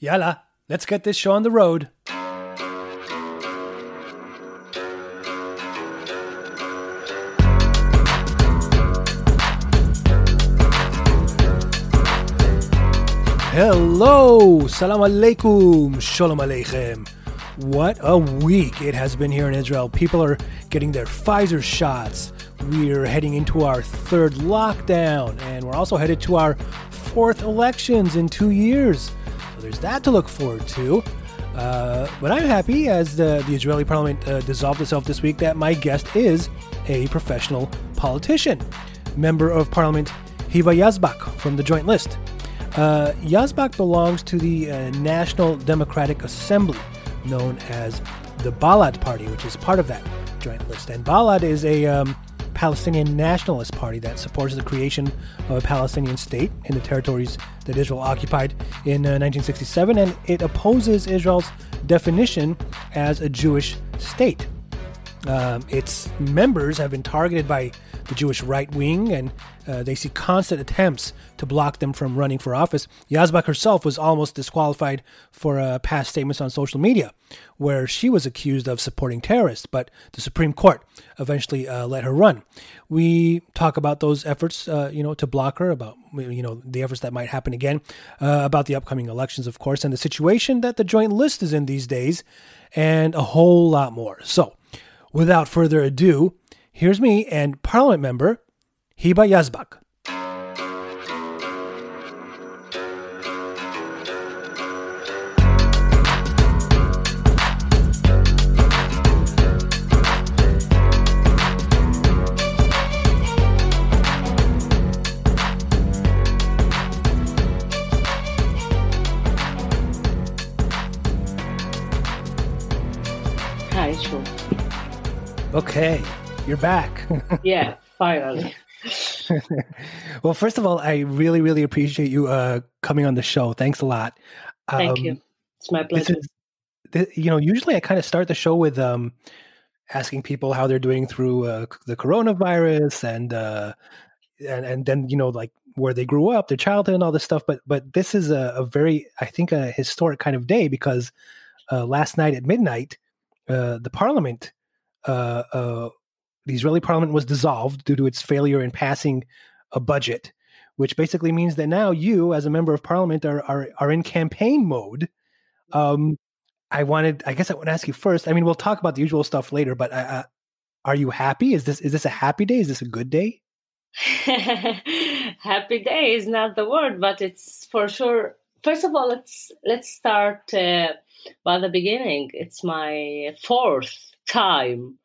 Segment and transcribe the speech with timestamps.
[0.00, 1.88] Yalla, let's get this show on the road.
[13.50, 17.08] Hello, salam alaikum, shalom aleichem.
[17.56, 19.88] What a week it has been here in Israel.
[19.88, 20.38] People are
[20.70, 22.32] getting their Pfizer shots.
[22.70, 26.54] We're heading into our third lockdown, and we're also headed to our
[26.90, 29.10] fourth elections in two years.
[29.68, 31.04] There's that to look forward to.
[31.54, 35.58] Uh, but I'm happy as the, the Israeli parliament uh, dissolved itself this week that
[35.58, 36.48] my guest is
[36.86, 38.58] a professional politician,
[39.14, 40.10] member of parliament
[40.48, 42.16] Hiba Yazbak from the Joint List.
[42.76, 46.78] Uh, Yazbak belongs to the uh, National Democratic Assembly,
[47.26, 48.00] known as
[48.38, 50.02] the Balad Party, which is part of that
[50.40, 50.88] joint list.
[50.88, 52.16] And Balad is a um,
[52.58, 55.06] Palestinian nationalist party that supports the creation
[55.48, 58.50] of a Palestinian state in the territories that Israel occupied
[58.84, 61.48] in uh, 1967, and it opposes Israel's
[61.86, 62.56] definition
[62.96, 64.48] as a Jewish state.
[65.28, 67.70] Um, its members have been targeted by
[68.08, 69.32] the Jewish right wing, and
[69.66, 72.88] uh, they see constant attempts to block them from running for office.
[73.10, 77.12] Yazbak herself was almost disqualified for uh, past statements on social media,
[77.58, 80.82] where she was accused of supporting terrorists, but the Supreme Court
[81.18, 82.42] eventually uh, let her run.
[82.88, 86.82] We talk about those efforts, uh, you know, to block her, about you know the
[86.82, 87.82] efforts that might happen again,
[88.20, 91.52] uh, about the upcoming elections, of course, and the situation that the Joint List is
[91.52, 92.24] in these days,
[92.74, 94.18] and a whole lot more.
[94.24, 94.54] So,
[95.12, 96.34] without further ado.
[96.78, 98.40] Here's me and Parliament member
[98.96, 99.78] Hiba Yazbak.
[125.54, 126.00] Okay,
[126.48, 127.06] you're back.
[127.42, 128.54] Yeah, finally.
[130.22, 133.52] well, first of all, I really, really appreciate you uh, coming on the show.
[133.52, 134.18] Thanks a lot.
[134.70, 135.20] Thank Um, you.
[135.58, 136.14] It's my This pleasure.
[136.18, 136.28] is,
[136.92, 139.12] th- you know, usually I kind of start the show with um,
[139.92, 143.74] asking people how they're doing through uh, the coronavirus and uh,
[144.48, 147.24] and and then you know like where they grew up, their childhood, and all this
[147.24, 147.42] stuff.
[147.46, 151.12] But but this is a, a very, I think, a historic kind of day because
[151.70, 152.96] uh, last night at midnight,
[153.48, 154.52] uh, the parliament,
[155.06, 155.88] uh, uh,
[156.48, 159.24] the Israeli parliament was dissolved due to its failure in passing
[159.70, 160.32] a budget,
[160.76, 164.02] which basically means that now you, as a member of parliament, are are, are in
[164.02, 165.08] campaign mode.
[165.72, 166.16] Um,
[166.70, 168.26] I wanted, I guess, I want to ask you first.
[168.26, 170.22] I mean, we'll talk about the usual stuff later, but uh, uh,
[170.84, 171.52] are you happy?
[171.52, 172.58] Is this is this a happy day?
[172.58, 173.42] Is this a good day?
[175.40, 178.36] Happy day is not the word, but it's for sure.
[178.62, 180.92] First of all, let's let's start uh,
[181.44, 182.30] by the beginning.
[182.34, 184.98] It's my fourth time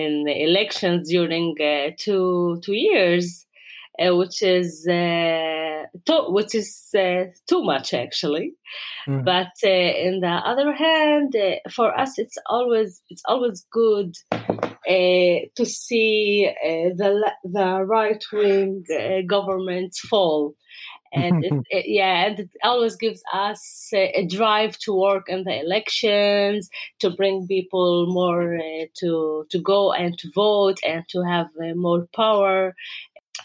[0.00, 3.26] in the elections during uh, two two years,
[4.02, 6.70] uh, which is uh, too, which is
[7.04, 8.46] uh, too much actually.
[9.08, 9.24] Mhm.
[9.24, 15.38] But uh, in the other hand, uh, for us, it's always it's always good uh,
[15.56, 17.10] to see uh, the
[17.44, 20.54] the right wing uh, governments fall.
[21.14, 25.60] And it, it- yeah, and it always gives us a drive to work in the
[25.60, 26.70] elections,
[27.00, 31.74] to bring people more uh, to to go and to vote and to have uh,
[31.74, 32.74] more power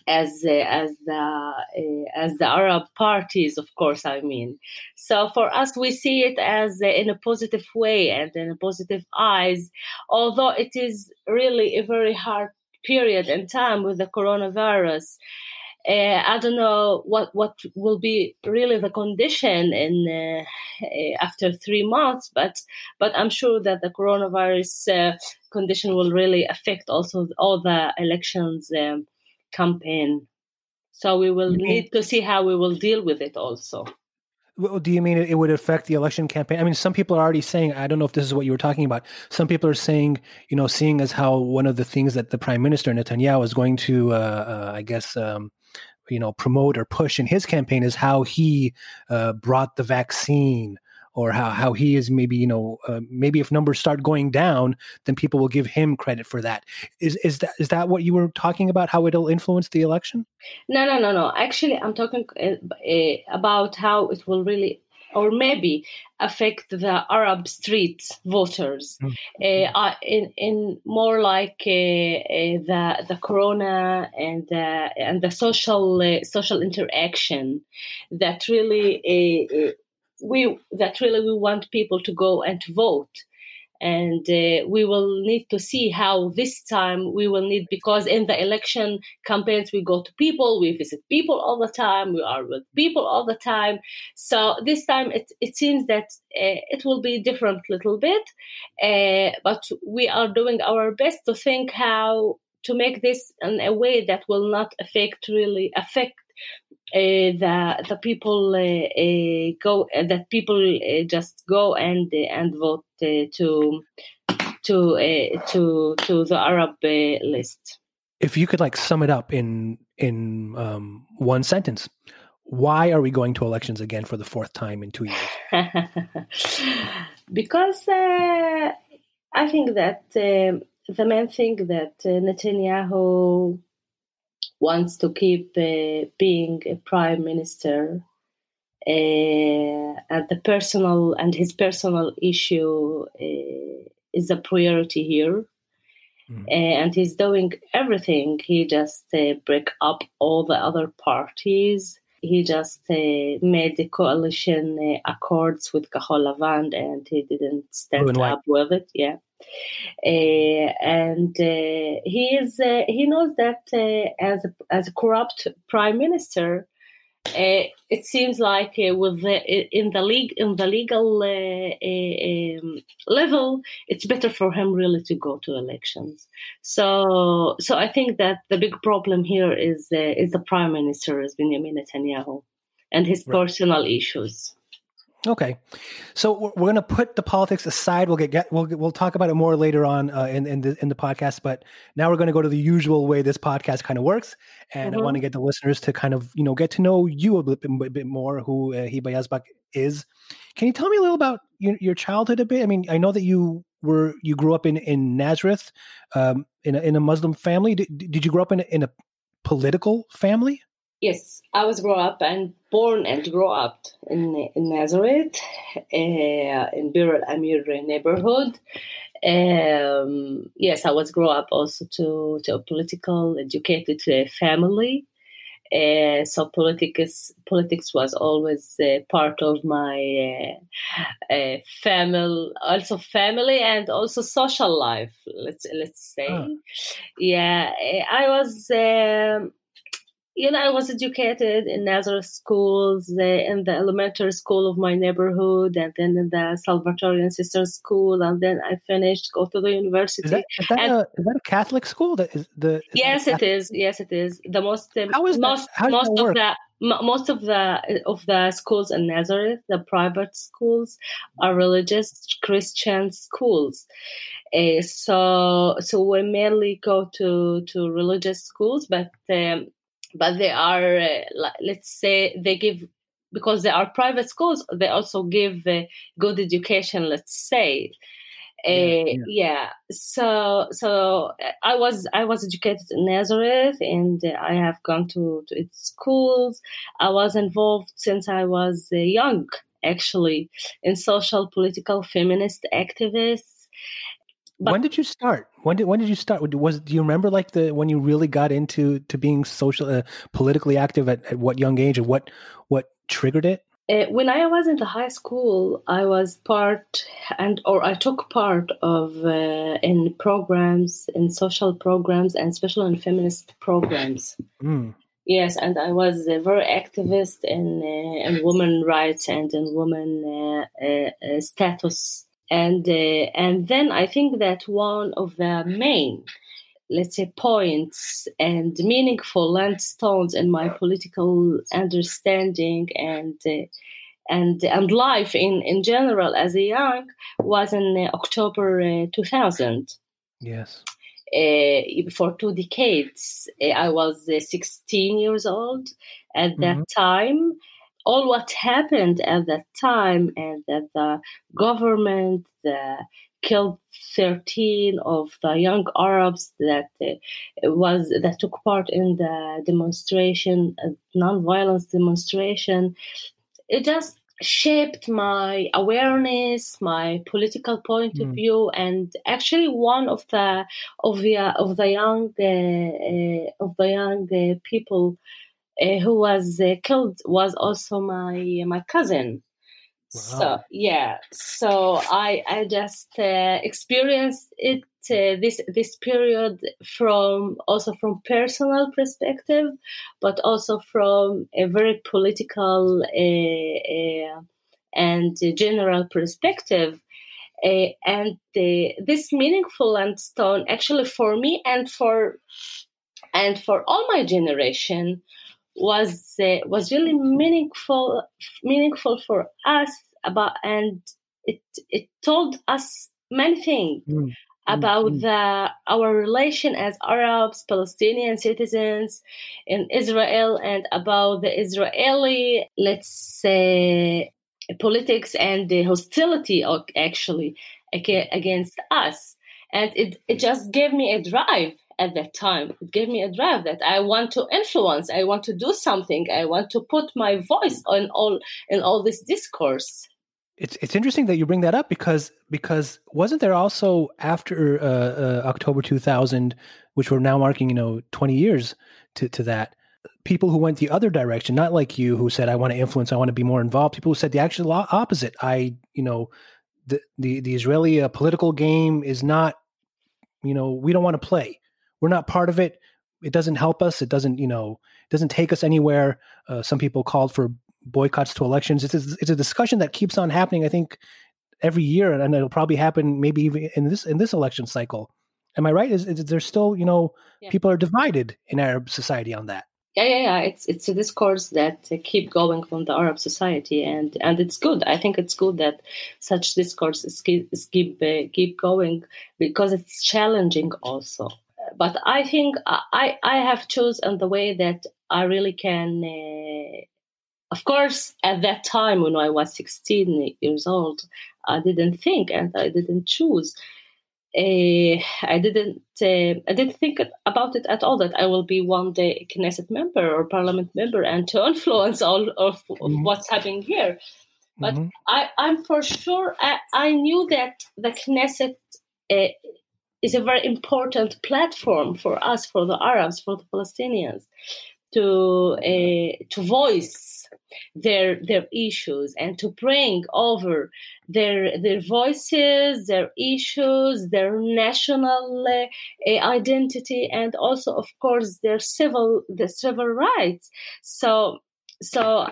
[0.07, 4.06] as uh, as the uh, as the Arab parties, of course.
[4.06, 4.59] I mean,
[4.96, 8.56] so for us, we see it as uh, in a positive way and in a
[8.56, 9.72] positive eyes.
[10.09, 12.50] Although it is really a very hard
[12.86, 15.18] period and time with the coronavirus.
[15.88, 21.53] Uh, I don't know what, what will be really the condition in uh, uh, after
[21.53, 22.62] three months, but
[23.00, 25.18] but I'm sure that the coronavirus uh,
[25.51, 29.06] condition will really affect also all the elections um,
[29.53, 30.28] campaign.
[30.91, 33.85] So we will mean- need to see how we will deal with it also.
[34.57, 36.59] Well, do you mean it it would affect the election campaign?
[36.59, 38.51] I mean, some people are already saying, I don't know if this is what you
[38.51, 39.06] were talking about.
[39.30, 40.19] Some people are saying,
[40.50, 43.53] you know, seeing as how one of the things that the prime minister Netanyahu is
[43.53, 45.50] going to, uh, uh, I guess, um,
[46.09, 48.73] you know, promote or push in his campaign is how he
[49.09, 50.77] uh, brought the vaccine
[51.13, 54.77] or how, how he is maybe, you know, uh, maybe if numbers start going down,
[55.06, 56.63] then people will give him credit for that.
[57.01, 58.89] Is, is that, is that what you were talking about?
[58.89, 60.25] How it'll influence the election?
[60.69, 61.33] No, no, no, no.
[61.35, 62.55] Actually, I'm talking uh,
[62.88, 64.81] uh, about how it will really,
[65.13, 65.85] or maybe
[66.19, 68.97] affect the Arab street voters.
[69.41, 69.71] Mm.
[69.73, 76.21] Uh, in in more like uh, uh, the the corona and the and the social
[76.23, 77.61] social interaction
[78.11, 79.01] that really
[80.21, 83.23] we that really we want people to go and vote
[83.81, 88.27] and uh, we will need to see how this time we will need because in
[88.27, 92.45] the election campaigns we go to people we visit people all the time we are
[92.45, 93.79] with people all the time.
[94.15, 96.05] So this time it, it seems that
[96.35, 98.23] uh, it will be different little bit
[98.83, 103.73] uh, but we are doing our best to think how to make this in a
[103.73, 106.13] way that will not affect really affect
[106.94, 113.30] uh, the the people uh, uh, go that people just go and and vote to
[113.30, 113.81] to
[114.63, 117.80] to to the Arab list.
[118.19, 121.89] If you could like sum it up in in um, one sentence,
[122.44, 125.30] why are we going to elections again for the fourth time in two years?
[127.31, 128.71] because uh,
[129.33, 130.59] I think that uh,
[130.91, 133.59] the main thing that uh, Netanyahu
[134.59, 138.01] wants to keep uh, being a prime minister
[138.88, 145.45] uh, and the personal and his personal issue uh, is a priority here.
[146.31, 146.45] Mm.
[146.51, 148.39] and he's doing everything.
[148.44, 152.00] He just uh, break up all the other parties.
[152.21, 158.15] He just uh, made the coalition uh, accords with Kahol Lavan and he didn't stand
[158.19, 158.91] up with it.
[158.94, 159.15] Yeah
[160.06, 165.47] Uh, and uh, he is uh, he knows that uh, as a, as a corrupt
[165.68, 166.68] prime minister,
[167.27, 169.38] uh, it seems like with the,
[169.77, 175.38] in the league in the legal um, level, it's better for him really to go
[175.39, 176.27] to elections.
[176.62, 181.36] So so I think that the big problem here is is the prime minister is
[181.36, 182.44] Benjamin Netanyahu
[182.91, 183.36] and his right.
[183.36, 184.56] personal issues.
[185.27, 185.57] Okay,
[186.13, 188.07] so we're going to put the politics aside.
[188.07, 190.77] We'll get, get we'll we'll talk about it more later on uh, in in the,
[190.81, 191.42] in the podcast.
[191.44, 191.66] But
[191.98, 194.38] now we're going to go to the usual way this podcast kind of works,
[194.74, 195.01] and mm-hmm.
[195.01, 197.38] I want to get the listeners to kind of you know get to know you
[197.38, 199.42] a bit, a bit more, who uh, Hiba Yazbak
[199.74, 200.06] is.
[200.56, 202.63] Can you tell me a little about your, your childhood a bit?
[202.63, 205.74] I mean, I know that you were you grew up in in Nazareth,
[206.15, 207.75] um, in a, in a Muslim family.
[207.75, 208.89] Did, did you grow up in a, in a
[209.44, 210.62] political family?
[211.01, 215.40] Yes, I was grow up and born and grow up in in Nazareth,
[215.75, 218.60] uh, in Bir Al Amir neighborhood.
[219.24, 225.06] Um, yes, I was grow up also to to a political educated uh, family.
[225.72, 230.57] Uh, so politics politics was always uh, part of my
[231.30, 235.13] uh, uh, family, also family and also social life.
[235.28, 236.57] Let's let's say, oh.
[237.19, 237.72] yeah.
[238.12, 238.69] I was.
[240.39, 244.95] You know, I was educated in Nazareth schools, uh, in the elementary school of my
[244.95, 249.71] neighborhood, and then in the Salvatorian Sisters School, and then I finished go to the
[249.71, 250.27] university.
[250.27, 252.15] Is that, is that, and, a, is that a Catholic school?
[252.15, 253.69] That is the is yes, it is.
[253.74, 254.39] Yes, it is.
[254.45, 255.91] The most um, how is most that?
[255.91, 260.97] most of the most of the of the schools in Nazareth, the private schools,
[261.41, 263.88] are religious Christian schools.
[264.53, 269.68] Uh, so so we mainly go to to religious schools, but um,
[270.15, 272.83] but they are uh, let's say they give
[273.31, 275.81] because they are private schools they also give uh,
[276.17, 277.91] good education let's say.
[278.67, 279.23] Uh, yeah, yeah.
[279.27, 281.31] yeah, so so
[281.63, 286.62] i was i was educated in nazareth and i have gone to, to its schools.
[287.00, 289.47] I was involved since i was uh, young
[289.85, 290.50] actually
[290.83, 293.60] in social political feminist activists
[294.60, 295.48] but when did you start?
[295.63, 296.54] When did when did you start?
[296.54, 300.01] Was do you remember like the when you really got into to being social, uh,
[300.34, 302.30] politically active at, at what young age, and what
[302.68, 303.63] what triggered it?
[303.89, 307.06] Uh, when I was in the high school, I was part
[307.38, 313.01] and or I took part of uh, in programs, in social programs, and special and
[313.01, 314.38] feminist programs.
[314.62, 314.94] Mm.
[315.25, 320.68] Yes, and I was a very activist in uh, in women rights and in women
[320.82, 326.24] uh, uh, status and uh, and then I think that one of the main
[326.89, 333.68] let's say points and meaningful landstones in my political understanding and uh,
[334.29, 337.08] and and life in in general as a young
[337.39, 339.96] was in uh, October uh, 2000
[340.39, 340.84] yes.
[341.36, 345.89] Uh, for two decades uh, I was 16 years old
[346.36, 347.00] at that mm-hmm.
[347.01, 347.53] time
[348.06, 351.20] all what happened at that time and that the
[351.56, 352.98] government the,
[353.41, 353.77] killed
[354.15, 357.15] 13 of the young Arabs that uh,
[357.63, 362.96] was that took part in the demonstration, uh, non-violence demonstration.
[363.68, 368.27] It just shaped my awareness, my political point mm.
[368.27, 370.65] of view, and actually one of the
[371.03, 375.18] of the of the young uh, uh, of the young uh, people
[375.79, 379.43] who was uh, killed was also my my cousin.
[380.13, 380.21] Wow.
[380.21, 387.93] So yeah, so I I just uh, experienced it uh, this this period from also
[387.93, 389.67] from personal perspective,
[390.19, 394.41] but also from a very political uh, uh
[394.95, 397.00] and general perspective.
[397.63, 402.39] Uh, and this meaningful landstone actually for me and for
[403.33, 405.21] and for all my generation
[405.79, 408.24] was uh, was really meaningful
[408.63, 409.91] meaningful for us
[410.24, 411.01] about and
[411.45, 414.33] it it told us many things mm.
[414.67, 415.21] about mm.
[415.21, 419.21] the our relation as Arabs, Palestinian citizens
[419.67, 424.31] in Israel, and about the Israeli, let's say,
[424.79, 426.63] politics and the hostility
[426.95, 427.55] actually
[427.93, 429.36] against us.
[429.71, 432.74] And it, it just gave me a drive at that time.
[432.82, 435.10] It gave me a drive that I want to influence.
[435.10, 436.27] I want to do something.
[436.34, 438.39] I want to put my voice on all
[438.70, 440.08] in all this discourse.
[440.58, 444.86] It's it's interesting that you bring that up because because wasn't there also after uh,
[444.86, 446.56] uh, October two thousand,
[446.96, 448.75] which we're now marking you know twenty years
[449.15, 449.75] to to that,
[450.24, 453.12] people who went the other direction, not like you who said I want to influence,
[453.12, 453.96] I want to be more involved.
[453.96, 455.36] People who said the actual opposite.
[455.41, 456.29] I you know
[456.88, 459.56] the the the Israeli uh, political game is not
[460.44, 461.59] you know we don't want to play
[462.01, 462.79] we're not part of it.
[463.22, 464.01] It doesn't help us.
[464.01, 466.20] It doesn't, you know, it doesn't take us anywhere.
[466.48, 467.51] Uh, some people called for
[467.86, 468.84] boycotts to elections.
[468.84, 470.65] It's a, it's a discussion that keeps on happening.
[470.65, 470.98] I think
[471.62, 475.12] every year, and it'll probably happen maybe even in this in this election cycle.
[475.58, 475.91] Am I right?
[475.91, 477.50] Is, is there still, you know, yeah.
[477.50, 479.65] people are divided in Arab society on that?
[479.96, 480.39] Yeah, yeah, yeah.
[480.39, 484.58] It's it's a discourse that uh, keep going from the Arab society, and and it's
[484.58, 484.84] good.
[484.84, 485.82] I think it's good that
[486.20, 489.03] such discourses keep keep, uh, keep going
[489.39, 491.29] because it's challenging also
[491.77, 496.03] but I think I I have chosen the way that I really can.
[496.03, 496.85] Uh,
[497.51, 501.01] of course, at that time when I was 16 years old,
[501.47, 503.55] I didn't think and I didn't choose.
[504.38, 505.81] Uh, I didn't.
[505.99, 509.25] Uh, I didn't think about it at all that I will be one day a
[509.25, 513.03] Knesset member or Parliament member and to influence all of, mm-hmm.
[513.03, 513.97] what's happening here.
[514.59, 514.89] But mm-hmm.
[515.07, 516.35] I, I'm for sure.
[516.39, 518.55] I, I knew that the Knesset
[519.11, 519.33] uh,
[520.01, 524.24] is a very important platform for us, for the Arabs, for the Palestinians,
[524.94, 527.27] to uh, to voice
[527.75, 530.72] their their issues and to bring over
[531.08, 539.24] their their voices, their issues, their national uh, identity, and also, of course, their civil
[539.29, 540.50] the civil rights.
[540.82, 541.39] So
[541.82, 542.27] so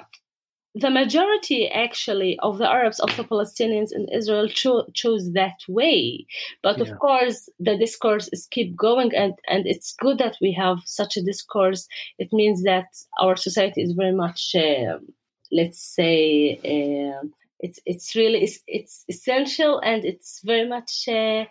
[0.80, 6.26] the majority actually of the Arabs, of the Palestinians in Israel cho- chose that way.
[6.62, 6.84] But yeah.
[6.84, 11.18] of course, the discourse is keep going, and, and it's good that we have such
[11.18, 11.88] a discourse.
[12.20, 12.88] It means that
[13.20, 15.00] our society is very much, uh,
[15.52, 17.28] let's say, uh,
[17.60, 21.46] it's it's really it's, it's, essential, and it's very much uh,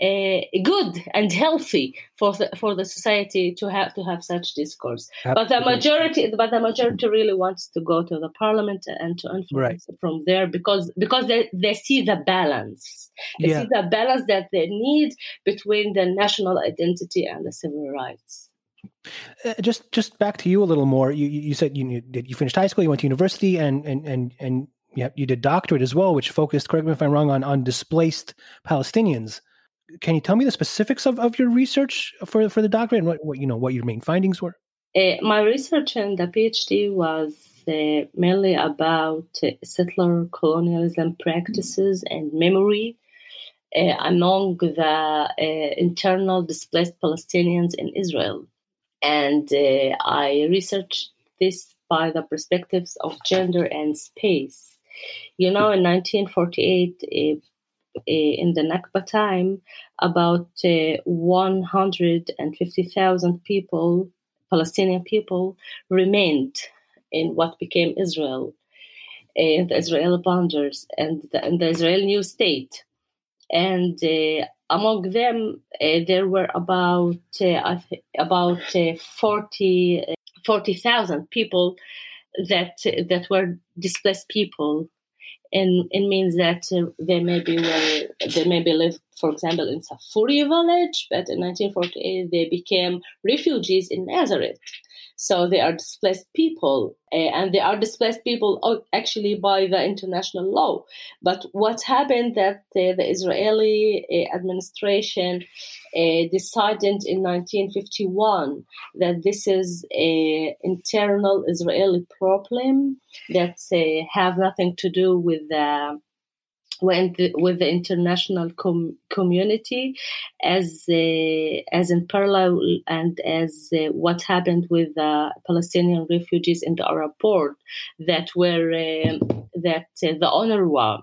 [0.00, 5.08] uh, good and healthy for the for the society to have to have such discourse.
[5.24, 5.34] Absolutely.
[5.34, 9.28] But the majority, but the majority really wants to go to the parliament and to
[9.34, 9.98] influence right.
[10.00, 13.10] from there because because they, they see the balance.
[13.40, 13.62] They yeah.
[13.62, 15.14] see the balance that they need
[15.44, 18.50] between the national identity and the civil rights.
[19.44, 21.10] Uh, just just back to you a little more.
[21.10, 24.32] You you said you you finished high school, you went to university, and and and
[24.38, 26.68] and yeah, you did doctorate as well, which focused.
[26.68, 29.40] Correct me if I'm wrong on on displaced Palestinians
[30.00, 33.08] can you tell me the specifics of, of your research for for the doctorate and
[33.08, 34.56] what, what you know what your main findings were?
[34.96, 42.32] Uh, my research in the PhD was uh, mainly about uh, settler colonialism practices and
[42.32, 42.96] memory
[43.76, 48.46] uh, among the uh, internal displaced Palestinians in Israel,
[49.02, 54.78] and uh, I researched this by the perspectives of gender and space.
[55.36, 57.04] You know, in 1948,
[58.06, 59.60] Eh, in the Nakba time,
[60.00, 64.08] about eh, uh, 150,000 people,
[64.50, 65.56] Palestinian people,
[65.90, 66.56] remained
[67.10, 68.54] in what became Israel,
[69.34, 72.84] in the Israeli boundaries and the, and the Israeli new state.
[73.50, 73.98] And
[74.68, 77.16] among them, there were about
[78.18, 80.04] about uh, 40
[80.44, 81.76] 40,000 people
[82.48, 82.76] that
[83.08, 84.90] that were displaced people
[85.52, 90.46] and it means that uh, they maybe were they maybe lived, for example, in Safuri
[90.46, 94.58] village, but in 1948 they became refugees in Nazareth.
[95.20, 100.48] So they are displaced people, uh, and they are displaced people actually by the international
[100.48, 100.84] law.
[101.20, 105.42] But what happened that uh, the Israeli uh, administration
[105.92, 108.64] decided in 1951
[109.00, 113.58] that this is an internal Israeli problem that
[114.12, 115.98] have nothing to do with the
[116.80, 119.94] with the international com- community
[120.42, 126.74] as uh, as in parallel and as uh, what happened with the Palestinian refugees in
[126.76, 127.56] the Arab port
[127.98, 129.18] that were uh,
[129.54, 131.02] that uh, the UNRWA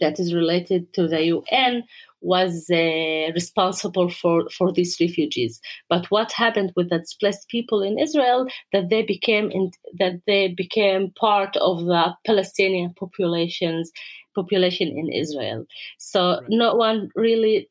[0.00, 1.82] that is related to the UN
[2.20, 5.60] was uh, responsible for, for these refugees.
[5.88, 10.48] But what happened with the displaced people in Israel that they became in, that they
[10.48, 13.92] became part of the Palestinian populations
[14.40, 15.60] population in Israel.
[15.98, 16.42] So right.
[16.48, 17.68] no one really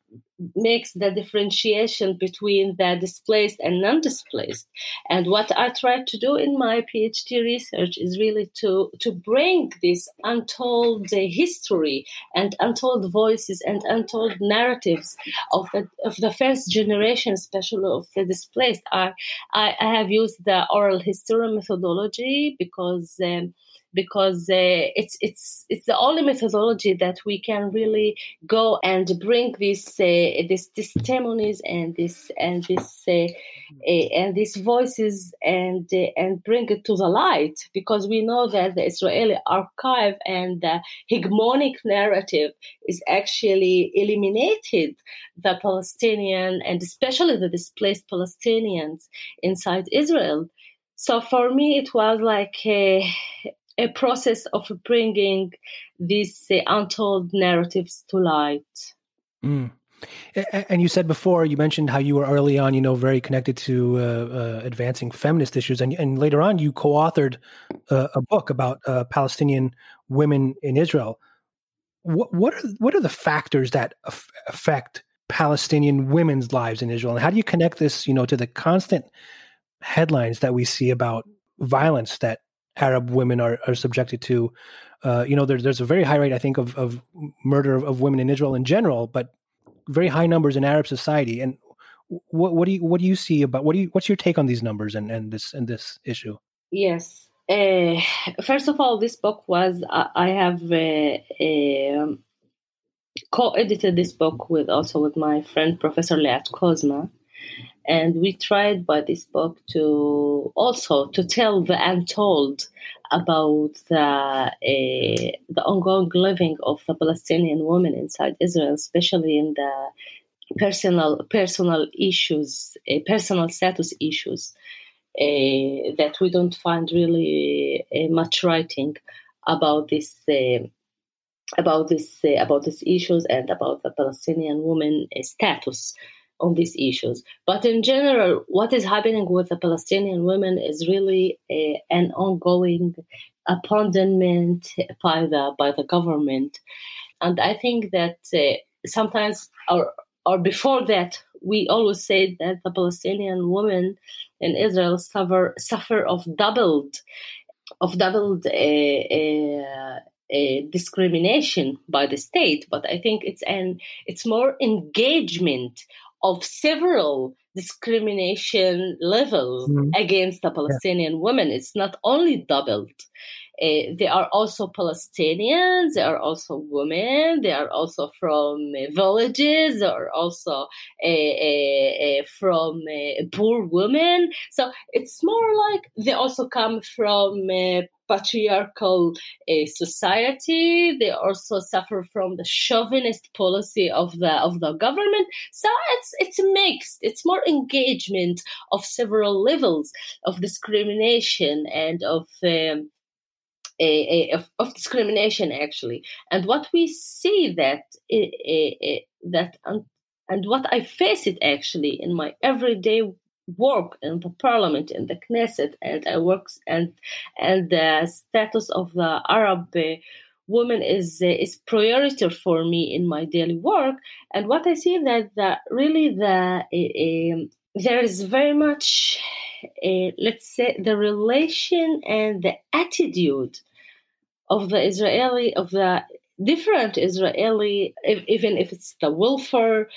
[0.54, 4.66] makes the differentiation between the displaced and non-displaced.
[5.08, 9.72] And what I tried to do in my PhD research is really to to bring
[9.82, 15.16] this untold history and untold voices and untold narratives
[15.52, 18.82] of the of the first generation, especially of the displaced.
[18.92, 19.12] I
[19.52, 23.14] I, I have used the oral history methodology because.
[23.22, 23.54] Um,
[24.02, 28.10] because uh, it's it's it's the only methodology that we can really
[28.46, 33.26] go and bring these uh, these testimonies and this and this uh,
[33.92, 38.46] uh and these voices and uh, and bring it to the light because we know
[38.46, 40.76] that the Israeli archive and the
[41.10, 42.52] hegemonic narrative
[42.86, 44.94] is actually eliminated
[45.44, 49.00] the Palestinian and especially the displaced Palestinians
[49.42, 50.48] inside Israel.
[51.00, 53.08] So for me, it was like a,
[53.78, 55.52] a process of bringing
[56.00, 58.94] these uh, untold narratives to light.
[59.44, 59.70] Mm.
[60.52, 63.56] And you said before, you mentioned how you were early on, you know, very connected
[63.58, 67.36] to uh, uh, advancing feminist issues, and, and later on, you co-authored
[67.90, 69.74] uh, a book about uh, Palestinian
[70.08, 71.18] women in Israel.
[72.02, 73.94] What what are what are the factors that
[74.46, 78.36] affect Palestinian women's lives in Israel, and how do you connect this, you know, to
[78.36, 79.04] the constant
[79.80, 82.38] headlines that we see about violence that
[82.78, 84.52] Arab women are, are subjected to.
[85.02, 87.00] Uh, you know, there's there's a very high rate, I think, of, of
[87.44, 89.32] murder of, of, women in Israel in general, but
[89.88, 91.40] very high numbers in Arab society.
[91.40, 91.56] And
[92.08, 94.38] what what do you what do you see about what do you what's your take
[94.38, 96.36] on these numbers and, and this and this issue?
[96.70, 97.28] Yes.
[97.48, 98.00] Uh,
[98.42, 102.18] first of all, this book was uh, I have uh, um,
[103.30, 107.10] co-edited this book with also with my friend Professor Liat Kozma,
[107.88, 112.68] and we tried by this book to also to tell the untold
[113.10, 114.52] about the uh,
[115.48, 119.72] the ongoing living of the Palestinian women inside Israel, especially in the
[120.58, 124.52] personal personal issues, uh, personal status issues
[125.18, 128.96] uh, that we don't find really much writing
[129.46, 130.14] about this.
[131.56, 135.94] About this about these issues and about the Palestinian woman status
[136.40, 137.22] on these issues.
[137.46, 142.94] But in general, what is happening with the Palestinian women is really a, an ongoing
[143.46, 144.68] abandonment
[145.02, 146.60] by the by the government,
[147.20, 149.92] and I think that uh, sometimes or
[150.26, 153.96] or before that we always say that the Palestinian women
[154.40, 156.96] in Israel suffer suffer of doubled
[157.80, 159.98] of doubled uh, uh,
[160.34, 165.84] uh, discrimination by the state, but I think it's an it's more engagement
[166.22, 169.90] of several discrimination levels mm-hmm.
[169.94, 171.18] against the Palestinian yeah.
[171.18, 171.48] women.
[171.48, 172.90] It's not only doubled.
[173.60, 175.94] Uh, they are also Palestinians.
[175.94, 177.40] They are also women.
[177.42, 179.80] They are also from uh, villages.
[179.80, 180.68] They are also
[181.04, 182.82] uh, from
[183.32, 184.30] poor women.
[184.50, 187.48] So it's more like they also come from
[188.08, 189.14] patriarchal
[189.48, 190.96] uh, society.
[190.98, 195.26] They also suffer from the chauvinist policy of the of the government.
[195.52, 196.98] So it's it's mixed.
[197.02, 198.40] It's more engagement
[198.72, 199.92] of several levels
[200.24, 202.90] of discrimination and of um,
[203.80, 206.04] of, of, discrimination actually.
[206.30, 209.56] And what we see that that
[210.28, 213.02] and what I face it actually in my everyday
[213.56, 216.92] work in the parliament in the Knesset and I work and
[217.38, 219.96] and the status of the Arab uh,
[220.46, 223.96] woman is uh, is priority for me in my daily work
[224.34, 229.18] and what I see that the really the uh, there is very much
[230.18, 233.58] let's say the relation and the attitude
[234.50, 236.02] of the Israeli of the
[236.42, 239.88] different Israeli, if, even if it's the welfare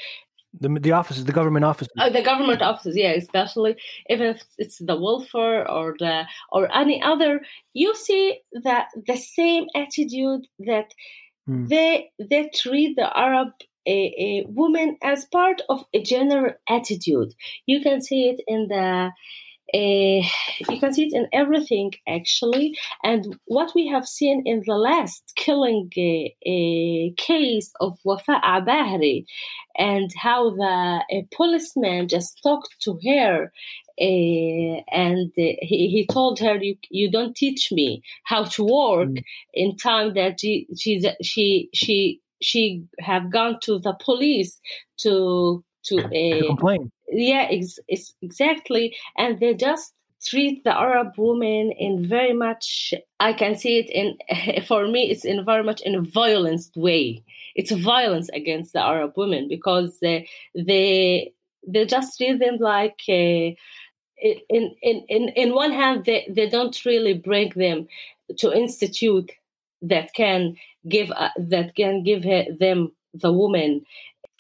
[0.60, 1.94] The the offices, the government offices.
[1.98, 3.76] Oh, the government offices, yeah, especially
[4.10, 7.42] even if it's the welfare or the or any other,
[7.74, 10.90] you see that the same attitude that
[11.48, 11.70] mm.
[11.70, 13.50] they they treat the Arab
[13.88, 17.34] a, a woman as part of a general attitude.
[17.66, 19.12] You can see it in the
[19.74, 20.22] uh,
[20.70, 25.34] you can see it in everything actually and what we have seen in the last
[25.36, 29.26] killing uh, case of Wafa Abahri
[29.78, 33.52] and how the policeman just talked to her
[34.00, 39.24] uh, and he, he told her you, you don't teach me how to work mm.
[39.54, 44.60] in time that she she she she she have gone to the police
[44.98, 48.96] to to, to complain yeah ex- ex- exactly.
[49.18, 49.94] And they just
[50.24, 55.26] treat the arab woman in very much i can see it in for me it's
[55.26, 57.24] in very much in a violent way.
[57.56, 61.34] It's violence against the arab women because they they,
[61.68, 63.52] they just treat them like uh,
[64.22, 67.88] in, in, in, in one hand they, they don't really bring them
[68.38, 69.32] to institute
[69.82, 70.56] that can
[70.88, 72.24] give uh, that can give
[72.60, 73.84] them the woman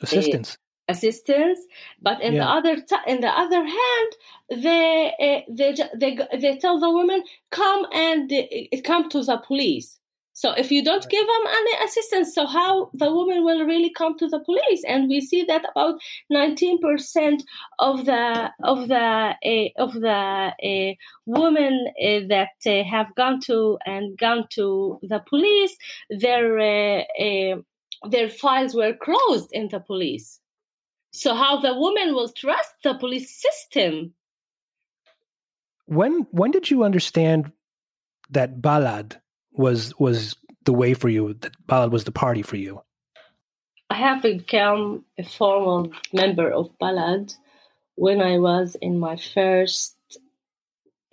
[0.01, 0.57] assistance
[0.91, 1.59] assistance
[2.01, 2.43] but in yeah.
[2.43, 4.09] the other t- in the other hand
[4.51, 9.97] they uh, they they they tell the woman come and uh, come to the police.
[10.33, 14.17] So if you don't give them any assistance so how the woman will really come
[14.17, 14.83] to the police?
[14.87, 15.99] And we see that about
[16.31, 17.43] 19%
[17.79, 20.93] of the of the uh, of the uh,
[21.25, 25.77] women uh, that uh, have gone to and gone to the police
[26.09, 27.55] their uh,
[28.09, 30.40] their files were closed in the police
[31.11, 34.13] so how the woman will trust the police system.
[35.85, 37.51] When when did you understand
[38.29, 39.17] that balad
[39.51, 42.81] was was the way for you that balad was the party for you?
[43.89, 47.35] I have become a formal member of balad
[47.95, 49.95] when i was in my first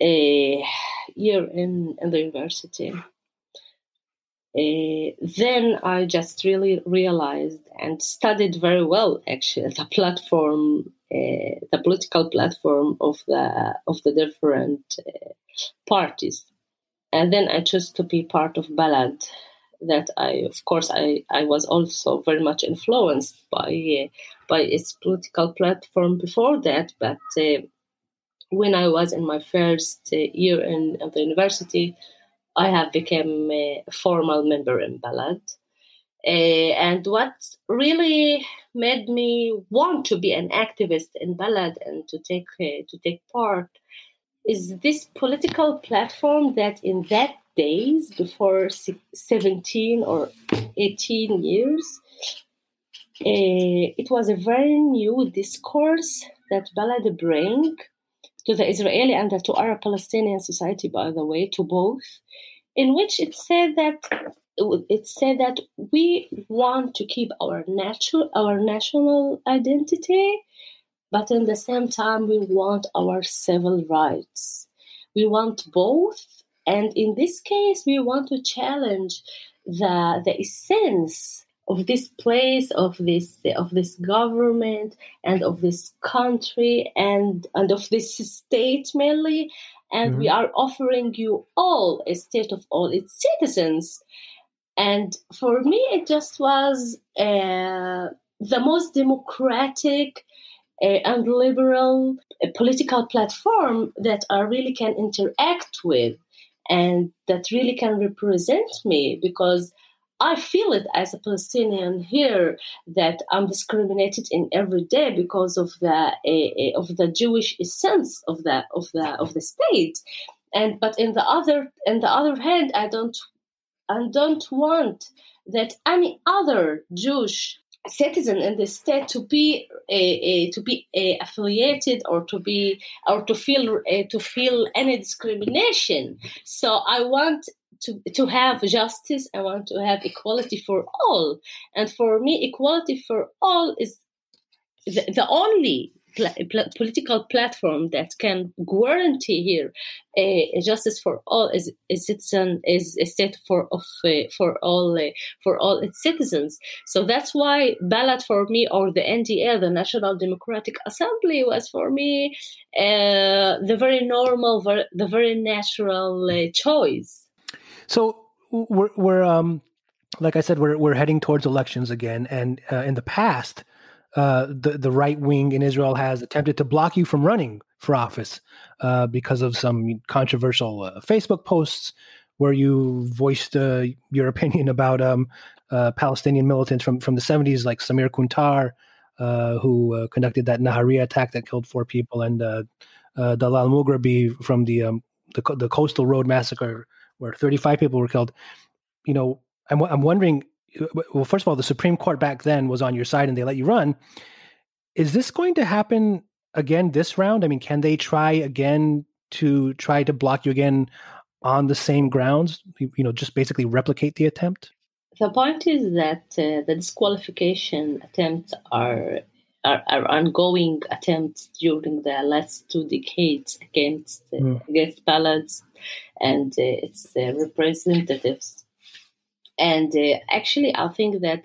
[0.01, 0.57] uh,
[1.15, 2.93] year in, in the university
[4.57, 11.81] uh, then I just really realized and studied very well actually the platform, uh, the
[11.83, 15.29] political platform of the of the different uh,
[15.87, 16.45] parties,
[17.13, 19.23] and then I chose to be part of Balad.
[19.81, 24.09] That I, of course, I, I was also very much influenced by
[24.49, 27.19] by its political platform before that, but
[28.49, 31.95] when I was in my first year in, in the university,
[32.59, 35.41] I have become a formal member in Balad.
[36.27, 37.33] Uh, and what
[37.69, 38.45] really
[38.75, 43.21] made me want to be an activist in Balad and to take uh, to take
[43.31, 43.69] part
[44.45, 50.29] is this political platform that in that days before 17 or
[50.77, 52.01] 18 years
[53.21, 57.77] uh, it was a very new discourse that Balad bring
[58.45, 62.01] to the Israeli and to Arab Palestinian society, by the way, to both,
[62.75, 63.97] in which it said that
[64.89, 65.59] it said that
[65.91, 70.41] we want to keep our natural our national identity,
[71.11, 74.67] but in the same time we want our civil rights.
[75.15, 79.21] We want both, and in this case, we want to challenge
[79.65, 86.91] the the essence of this place of this of this government and of this country
[86.95, 89.51] and and of this state mainly
[89.91, 90.19] and mm-hmm.
[90.19, 94.01] we are offering you all a state of all its citizens
[94.77, 98.07] and for me it just was uh,
[98.39, 100.25] the most democratic
[100.81, 106.17] uh, and liberal uh, political platform that I really can interact with
[106.69, 109.73] and that really can represent me because
[110.19, 112.57] I feel it as a Palestinian here
[112.95, 118.43] that I'm discriminated in every day because of the uh, of the Jewish essence of
[118.43, 119.99] the of the of the state,
[120.53, 123.17] and but in the other in the other hand, I don't
[123.87, 125.09] I don't want
[125.47, 131.23] that any other Jewish citizen in the state to be uh, uh, to be uh,
[131.23, 136.19] affiliated or to be or to feel to feel any discrimination.
[136.43, 137.47] So i want
[137.81, 141.39] to, to have justice, I want to have equality for all.
[141.75, 143.99] And for me, equality for all is
[144.85, 149.71] the, the only pl- pl- political platform that can guarantee here
[150.17, 154.97] uh, justice for all is a citizen is a state for of uh, for all
[154.97, 155.11] uh,
[155.43, 156.57] for all its citizens.
[156.87, 161.89] So that's why Balad for me or the NDA, the National Democratic Assembly, was for
[161.91, 162.35] me
[162.73, 167.28] the very normal, the very natural choice.
[167.89, 169.63] So we're, we're um,
[170.19, 173.63] like I said, we're we're heading towards elections again, and uh, in the past,
[174.15, 177.95] uh, the the right wing in Israel has attempted to block you from running for
[177.95, 178.41] office
[178.81, 181.93] uh, because of some controversial uh, Facebook posts
[182.37, 185.27] where you voiced uh, your opinion about um,
[185.71, 188.73] uh, Palestinian militants from from the 70s, like Samir Kuntar,
[189.61, 195.03] who conducted that Nahariya attack that killed four people, and Dalal Mughrabi from the, um,
[195.33, 196.85] the the coastal road massacre
[197.19, 198.33] where 35 people were killed.
[199.05, 200.43] You know, I'm I'm wondering
[201.13, 203.43] well, first of all, the Supreme Court back then was on your side and they
[203.43, 203.95] let you run.
[204.95, 207.43] Is this going to happen again this round?
[207.43, 210.89] I mean, can they try again to try to block you again
[211.41, 212.63] on the same grounds?
[212.79, 214.71] You, know, just basically replicate the attempt?
[215.19, 219.19] The point is that uh, the disqualification attempts are,
[219.65, 224.65] are, are ongoing attempts during the last two decades against mm.
[224.69, 225.61] against Balad's
[226.21, 228.65] and uh, its uh, representatives
[229.59, 231.43] and uh, actually, I think that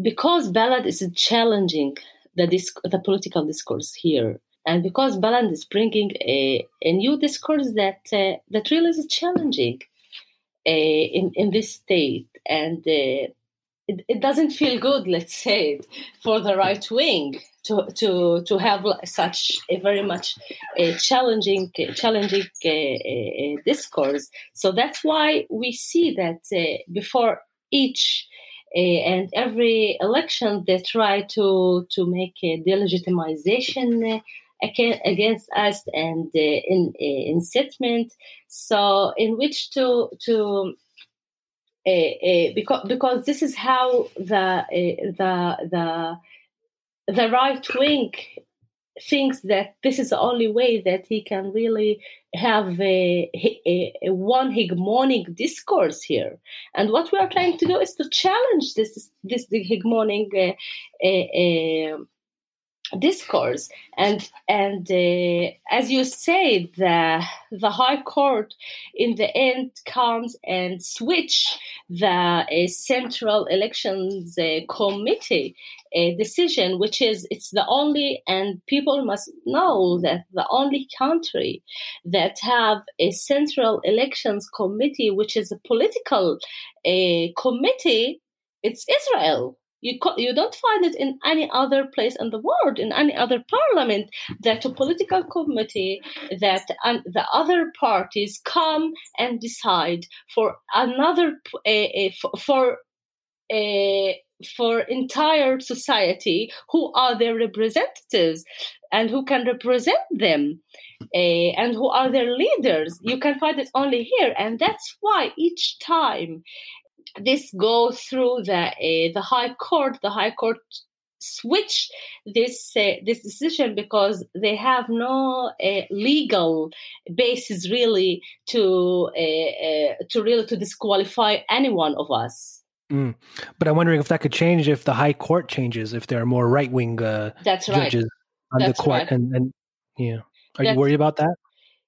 [0.00, 1.96] because Balad is challenging
[2.36, 7.72] the, disc- the political discourse here, and because Balad is bringing a, a new discourse
[7.74, 9.80] that uh, that really is challenging
[10.66, 13.28] uh, in in this state, and uh,
[13.88, 15.80] it, it doesn't feel good, let's say,
[16.22, 20.36] for the right wing to to to have such a very much
[20.76, 24.30] a challenging challenging uh, uh, discourse.
[24.54, 28.26] So that's why we see that uh, before each
[28.74, 34.20] uh, and every election they try to to make a delegitimization uh,
[35.04, 38.12] against us and uh, in incitement.
[38.48, 40.85] So in which to to uh, uh,
[41.86, 44.64] because because this is how the uh,
[45.18, 46.18] the the
[47.12, 48.12] the right wing
[49.00, 52.00] thinks that this is the only way that he can really
[52.34, 56.38] have a, a, a, one hegemonic discourse here.
[56.74, 60.54] And what we are trying to do is to challenge this this hegemonic uh,
[61.04, 62.04] uh, uh,
[62.98, 68.54] discourse and and uh, as you say the the high court
[68.94, 71.58] in the end comes and switch
[71.90, 75.56] the uh, central elections uh, committee
[75.96, 81.62] uh, decision which is it's the only and people must know that the only country
[82.04, 86.38] that have a central elections committee which is a political
[86.86, 88.20] uh, committee
[88.62, 92.78] it's israel you, co- you don't find it in any other place in the world,
[92.78, 94.10] in any other parliament,
[94.40, 96.00] that a political committee,
[96.40, 101.34] that um, the other parties come and decide for another,
[101.66, 102.08] uh,
[102.38, 102.78] for
[103.52, 104.12] uh,
[104.56, 108.44] for entire society who are their representatives
[108.92, 110.60] and who can represent them
[111.14, 112.98] uh, and who are their leaders.
[113.02, 116.42] You can find it only here and that's why each time
[117.22, 119.98] this go through the uh, the High Court.
[120.02, 120.58] The High Court
[121.18, 121.90] switch
[122.34, 126.70] this uh, this decision because they have no uh, legal
[127.14, 132.62] basis really to uh, to really to disqualify any one of us.
[132.90, 133.14] Mm.
[133.58, 136.26] But I'm wondering if that could change if the High Court changes, if there are
[136.26, 138.08] more right wing That's judges
[138.52, 139.10] on That's the court, right.
[139.10, 139.52] and, and
[139.98, 140.18] yeah,
[140.58, 141.34] are That's, you worried about that?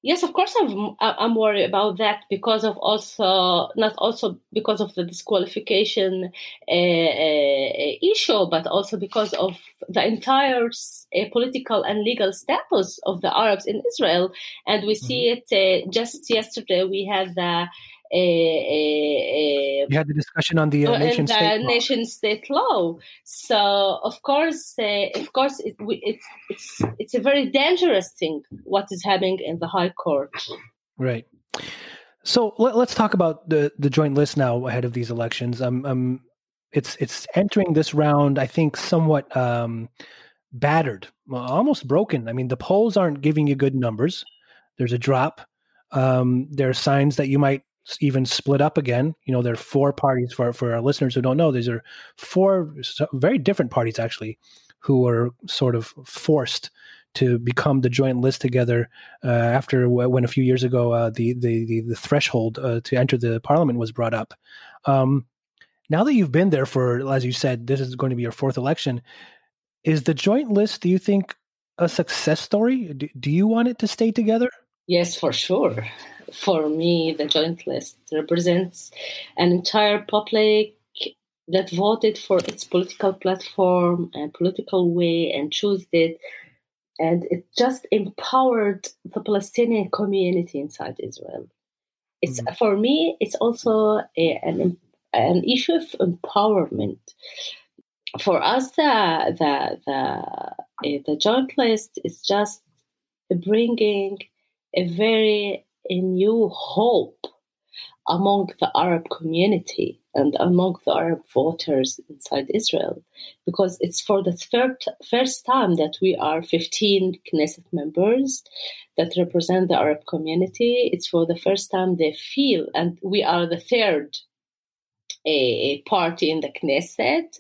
[0.02, 4.94] Yes, of course, I'm I'm worried about that because of also not also because of
[4.94, 6.30] the disqualification
[6.68, 9.58] uh, uh, issue, but also because of
[9.88, 14.30] the entire uh, political and legal status of the Arabs in Israel,
[14.68, 15.52] and we see mm-hmm.
[15.52, 16.84] it uh, just yesterday.
[16.84, 17.66] We had the
[18.11, 22.99] you had the discussion on the uh, nation the state nation state law.
[23.25, 28.87] So of course, uh, of course, it, it's it's it's a very dangerous thing what
[28.90, 30.31] is happening in the High Court.
[30.97, 31.27] Right.
[32.25, 35.62] So let, us talk about the the joint list now ahead of these elections.
[35.62, 36.21] Um, um,
[36.73, 38.38] it's it's entering this round.
[38.38, 39.88] I think somewhat um,
[40.53, 42.29] battered, almost broken.
[42.29, 44.25] I mean, the polls aren't giving you good numbers.
[44.77, 45.40] There's a drop.
[45.90, 47.62] Um, there are signs that you might
[48.01, 49.14] even split up again.
[49.24, 51.53] You know, there are four parties for for our listeners who don't know.
[51.53, 51.83] These are
[52.16, 52.74] four
[53.12, 54.38] very different parties actually,
[54.81, 56.70] who are sort of forced
[57.14, 58.90] to become the joint list together
[59.24, 62.96] uh, after when a few years ago uh, the, the, the the threshold uh, to
[62.96, 64.35] enter the parliament was brought up.
[64.85, 65.27] Um,
[65.90, 68.33] now that you've been there for, as you said, this is going to be your
[68.33, 69.01] fourth election.
[69.85, 70.83] Is the joint list?
[70.83, 71.35] Do you think
[71.79, 72.92] a success story?
[72.92, 74.51] Do, do you want it to stay together?
[74.87, 75.87] Yes, for sure
[76.32, 78.90] for me, the joint list represents
[79.36, 80.74] an entire public
[81.48, 86.18] that voted for its political platform and political way and chose it.
[86.98, 91.48] And it just empowered the Palestinian community inside Israel.
[92.20, 92.54] It's mm-hmm.
[92.54, 93.16] for me.
[93.20, 94.76] It's also a, an
[95.14, 96.98] an issue of empowerment
[98.20, 99.78] for us, the the
[100.82, 102.62] the, the joint list is just
[103.44, 104.18] bringing
[104.74, 107.27] a very a new hope
[108.07, 113.03] among the Arab community and among the Arab voters inside Israel,
[113.44, 118.42] because it's for the third, first time that we are 15 Knesset members
[118.96, 120.88] that represent the Arab community.
[120.92, 124.16] It's for the first time they feel, and we are the third
[125.27, 127.38] a party in the Knesset.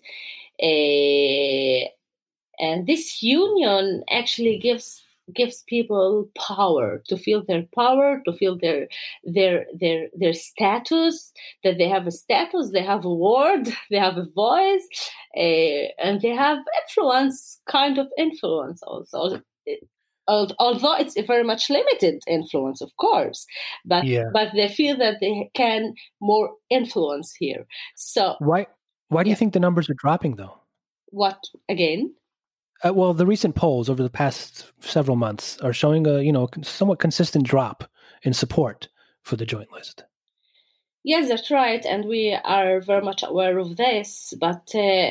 [2.60, 5.02] And this union actually gives
[5.34, 8.88] gives people power to feel their power to feel their
[9.24, 11.32] their their their status
[11.64, 14.86] that they have a status they have a word they have a voice
[15.36, 19.40] uh, and they have influence kind of influence also
[20.28, 23.46] although it's a very much limited influence of course
[23.84, 24.24] but yeah.
[24.32, 28.66] but they feel that they can more influence here so why
[29.08, 29.32] why do yeah.
[29.32, 30.58] you think the numbers are dropping though
[31.10, 32.12] what again
[32.84, 36.48] uh, well, the recent polls over the past several months are showing a you know
[36.62, 37.84] somewhat consistent drop
[38.22, 38.88] in support
[39.22, 40.04] for the joint list.
[41.04, 44.34] Yes, that's right, and we are very much aware of this.
[44.38, 45.10] But uh,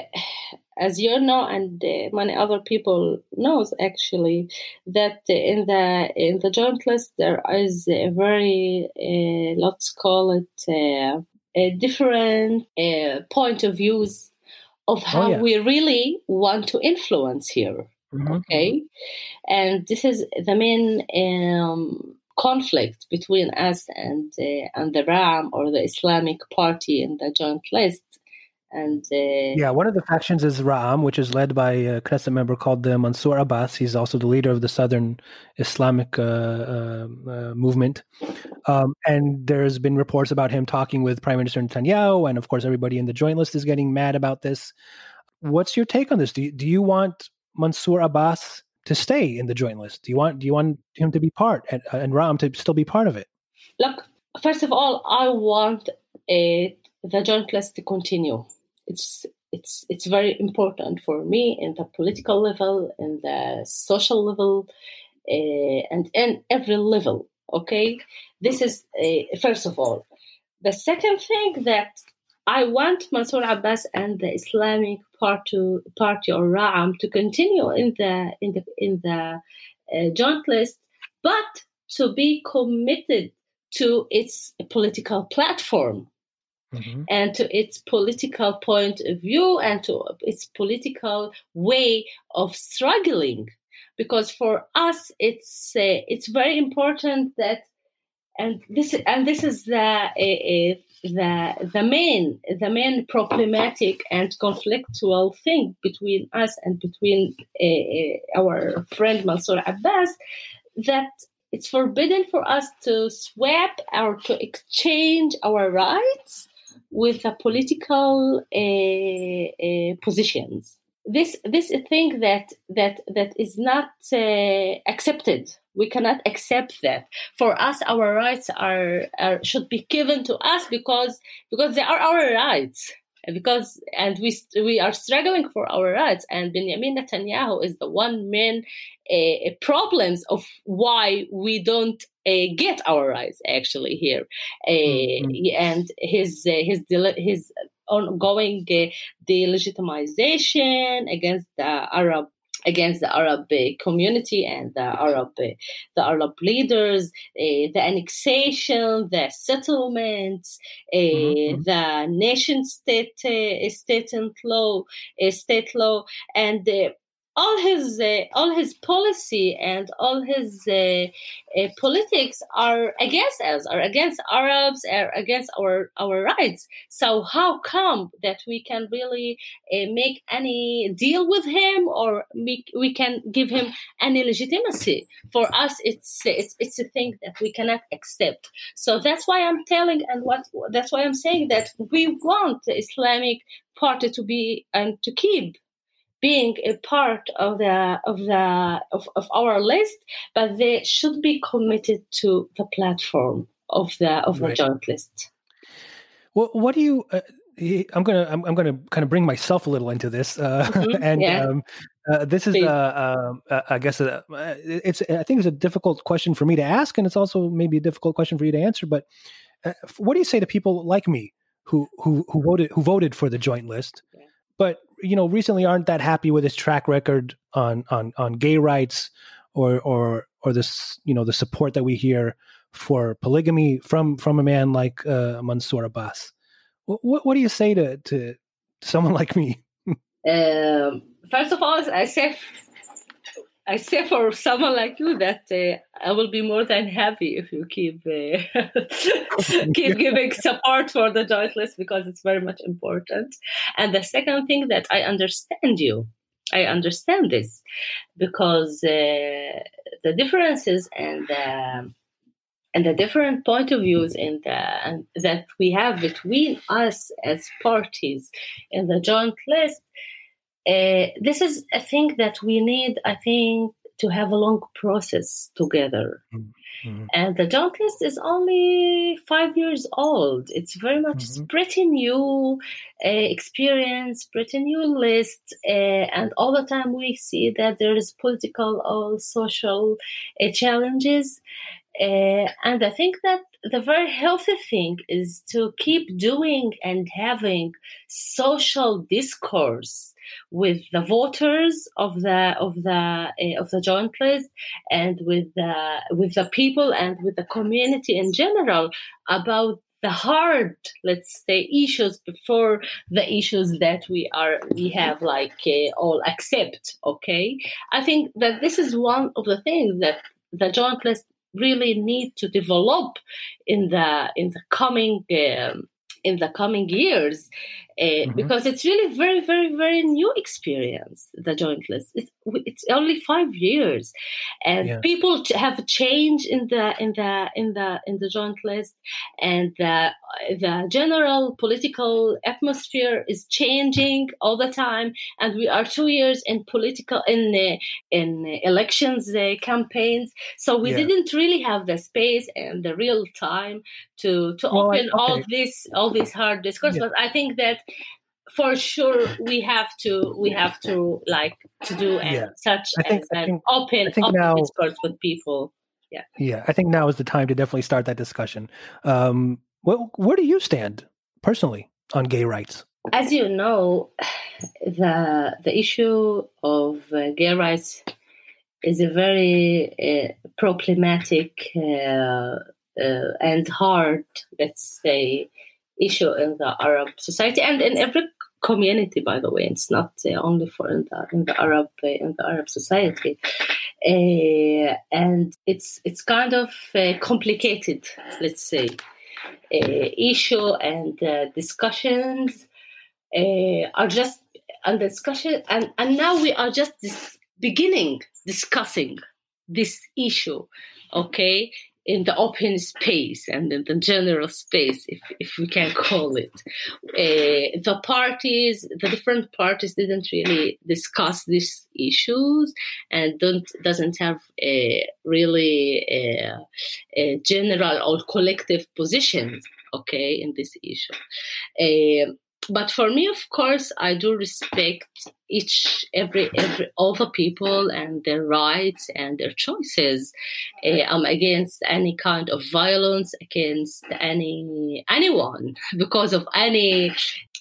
[0.77, 4.49] as you know, and uh, many other people knows actually,
[4.85, 10.63] that in the in the joint list there is a very uh, let's call it
[10.69, 11.21] uh,
[11.55, 14.31] a different uh, point of views
[14.87, 15.41] of oh, how oh, yeah.
[15.41, 17.87] we really want to influence here.
[18.13, 18.33] Mm-hmm.
[18.33, 18.83] Okay.
[19.47, 25.71] And this is the main um, conflict between us and, uh, and the Ra'am or
[25.71, 28.03] the Islamic Party in the joint list
[28.71, 32.33] and uh, yeah, one of the factions is Ra'am, which is led by a Knesset
[32.33, 33.75] member called the Mansour Abbas.
[33.75, 35.19] He's also the leader of the Southern
[35.55, 38.03] Islamic uh, uh, uh, movement.
[38.65, 42.65] Um, and there's been reports about him talking with Prime Minister Netanyahu, and of course,
[42.65, 44.73] everybody in the joint list is getting mad about this.
[45.39, 46.33] What's your take on this?
[46.33, 50.03] Do you, do you want Mansour Abbas to stay in the joint list?
[50.03, 52.73] Do you want do you want him to be part and, and Ra'am to still
[52.73, 53.27] be part of it?
[53.79, 54.03] Look,
[54.41, 55.87] first of all, I want
[56.27, 56.75] the
[57.23, 58.45] joint list to continue
[58.87, 64.67] it's it's it's very important for me in the political level, in the social level,
[65.29, 67.27] uh, and in every level.
[67.53, 67.99] Okay,
[68.41, 70.05] this is uh, first of all.
[70.61, 71.91] The second thing that
[72.47, 78.31] I want Mansour Abbas and the Islamic Party, Party or Ra'am to continue in the
[78.41, 79.41] in the in the
[79.93, 80.79] uh, joint list,
[81.23, 83.31] but to be committed
[83.71, 86.07] to its political platform
[86.73, 87.03] mm-hmm.
[87.09, 93.49] and to its political point of view and to its political way of struggling.
[93.97, 97.63] Because for us, it's uh, it's very important that,
[98.37, 105.35] and this and this is the uh, the the main the main problematic and conflictual
[105.39, 110.15] thing between us and between uh, our friend Mansour Abbas
[110.85, 111.09] that
[111.51, 116.47] it's forbidden for us to swap or to exchange our rights
[116.97, 120.77] with the political uh, uh, positions.
[121.05, 125.43] This this thing that that that is not uh, accepted.
[125.75, 127.05] We cannot accept that.
[127.37, 131.99] For us, our rights are, are should be given to us because because they are
[131.99, 132.91] our rights
[133.33, 138.29] because and we we are struggling for our rights and Benjamin Netanyahu is the one
[138.29, 138.63] main
[139.11, 144.25] uh, problems of why we don't uh, get our rights actually here
[144.67, 145.55] uh, mm-hmm.
[145.57, 146.83] and his his
[147.17, 147.51] his
[147.87, 148.65] ongoing
[149.29, 152.27] delegitimization against the Arab
[152.67, 153.47] against the Arab
[153.79, 157.05] community and the Arab the Arab leaders,
[157.39, 160.59] uh, the annexation, the settlements,
[160.93, 161.61] uh, mm-hmm.
[161.63, 164.83] the nation state uh, state and law,
[165.29, 166.03] state law,
[166.35, 166.67] and
[167.37, 171.05] all his uh, all his policy and all his uh,
[171.57, 176.67] uh, politics are against us, are against Arabs, are against our our rights.
[176.89, 179.37] So how come that we can really
[179.71, 183.67] uh, make any deal with him, or we, we can give him
[184.01, 185.07] any legitimacy?
[185.31, 188.49] For us, it's it's it's a thing that we cannot accept.
[188.75, 192.75] So that's why I'm telling, and what that's why I'm saying that we want the
[192.75, 193.37] Islamic
[193.79, 195.55] Party to be and to keep
[196.21, 199.97] being a part of the of the of, of our list,
[200.33, 204.49] but they should be committed to the platform of the of right.
[204.49, 205.31] the joint list.
[206.33, 207.05] Well, what do you?
[207.11, 207.21] Uh,
[207.93, 211.01] I'm gonna I'm, I'm, gonna kind of bring myself a little into this, uh, mm-hmm.
[211.03, 211.45] and yeah.
[211.45, 211.63] um,
[212.11, 216.03] uh, this is uh, um, uh, I guess uh, it's I think it's a difficult
[216.03, 218.59] question for me to ask, and it's also maybe a difficult question for you to
[218.59, 218.85] answer.
[218.85, 219.05] But
[219.97, 223.29] what do you say to people like me who who who voted who voted for
[223.29, 224.03] the joint list?
[224.57, 228.57] But you know, recently aren't that happy with his track record on on on gay
[228.57, 229.09] rights
[229.53, 232.35] or or or this you know the support that we hear
[232.73, 236.33] for polygamy from from a man like uh, Mansour Abbas.
[236.85, 238.35] What what do you say to to
[238.81, 239.61] someone like me?
[239.87, 242.37] um, first of all, I say
[243.67, 247.51] I say for someone like you that uh, I will be more than happy if
[247.51, 248.61] you keep uh,
[249.73, 253.35] keep giving support for the joint list because it's very much important.
[253.75, 256.07] And the second thing that I understand you,
[256.53, 257.61] I understand this
[258.15, 259.59] because uh,
[260.03, 261.93] the differences and the
[262.73, 268.31] and the different point of views in the that we have between us as parties
[268.71, 269.81] in the joint list
[270.67, 275.49] uh, this is a thing that we need, I think, to have a long process
[275.55, 276.21] together.
[276.33, 277.05] Mm-hmm.
[277.13, 280.49] And the joint list is only five years old.
[280.49, 281.45] It's very much mm-hmm.
[281.45, 282.59] pretty new
[283.03, 288.11] uh, experience, pretty new list, uh, and all the time we see that there is
[288.11, 289.97] political or social
[290.41, 291.41] uh, challenges.
[291.99, 293.41] Uh, and I think that
[293.71, 297.73] the very healthy thing is to keep doing and having
[298.07, 300.13] social discourse
[300.51, 304.49] with the voters of the of the uh, of the joint list
[304.91, 305.73] and with the
[306.11, 308.89] with the people and with the community in general
[309.29, 315.59] about the hard let's say issues before the issues that we are we have like
[315.65, 317.57] uh, all accept okay?
[317.91, 320.17] I think that this is one of the things that
[320.53, 321.25] the joint list
[321.59, 323.17] really need to develop
[323.65, 325.25] in the in the coming
[325.59, 325.87] um,
[326.23, 327.49] in the coming years
[327.99, 328.35] mm-hmm.
[328.35, 333.53] because it's really very very very new experience the joint list it's, it's only five
[333.53, 334.13] years
[334.65, 338.95] and people have changed in the in the in the in the joint list
[339.41, 340.09] and the,
[340.59, 346.63] the general political atmosphere is changing all the time and we are two years in
[346.65, 347.77] political in uh,
[348.11, 350.97] in elections uh, campaigns so we yeah.
[350.97, 353.81] didn't really have the space and the real time
[354.17, 355.33] to to well, open I, okay.
[355.33, 357.07] all this all this hard discourse yeah.
[357.07, 357.79] but i think that
[358.55, 362.47] for sure we have to we have to like to do yeah.
[362.57, 365.73] such I think, as an open open now, discourse with people.
[366.11, 366.23] Yeah.
[366.39, 368.69] Yeah i think now is the time to definitely start that discussion.
[369.03, 371.05] Um well, where do you stand
[371.41, 372.85] personally on gay rights?
[373.13, 374.09] As you know
[374.81, 378.03] the the issue of uh, gay rights
[378.83, 382.59] is a very uh, problematic uh,
[383.01, 384.25] uh, and hard,
[384.59, 385.49] let's say,
[385.99, 388.23] issue in the Arab society and in every
[388.61, 389.21] community.
[389.21, 392.35] By the way, it's not uh, only for in the in the Arab uh, in
[392.37, 393.37] the Arab society,
[394.05, 396.69] uh, and it's it's kind of
[397.19, 398.07] complicated,
[398.41, 398.89] let's say,
[399.71, 401.19] issue and
[401.53, 402.67] discussions
[403.35, 404.41] are just
[404.85, 406.93] and discussion and and now we are just
[407.59, 409.17] beginning discussing
[409.67, 410.65] this issue
[411.13, 411.71] okay
[412.07, 416.53] in the open space and in the general space, if, if we can call it.
[417.09, 422.73] Uh, the parties, the different parties didn't really discuss these issues
[423.11, 426.57] and don't doesn't have a really a,
[427.17, 429.59] a general or collective position,
[429.93, 431.13] okay, in this issue.
[431.79, 432.31] Uh,
[432.69, 438.23] but for me, of course, I do respect each, every, every, all the people and
[438.23, 440.31] their rights and their choices.
[440.83, 447.15] Uh, I'm against any kind of violence against any anyone because of any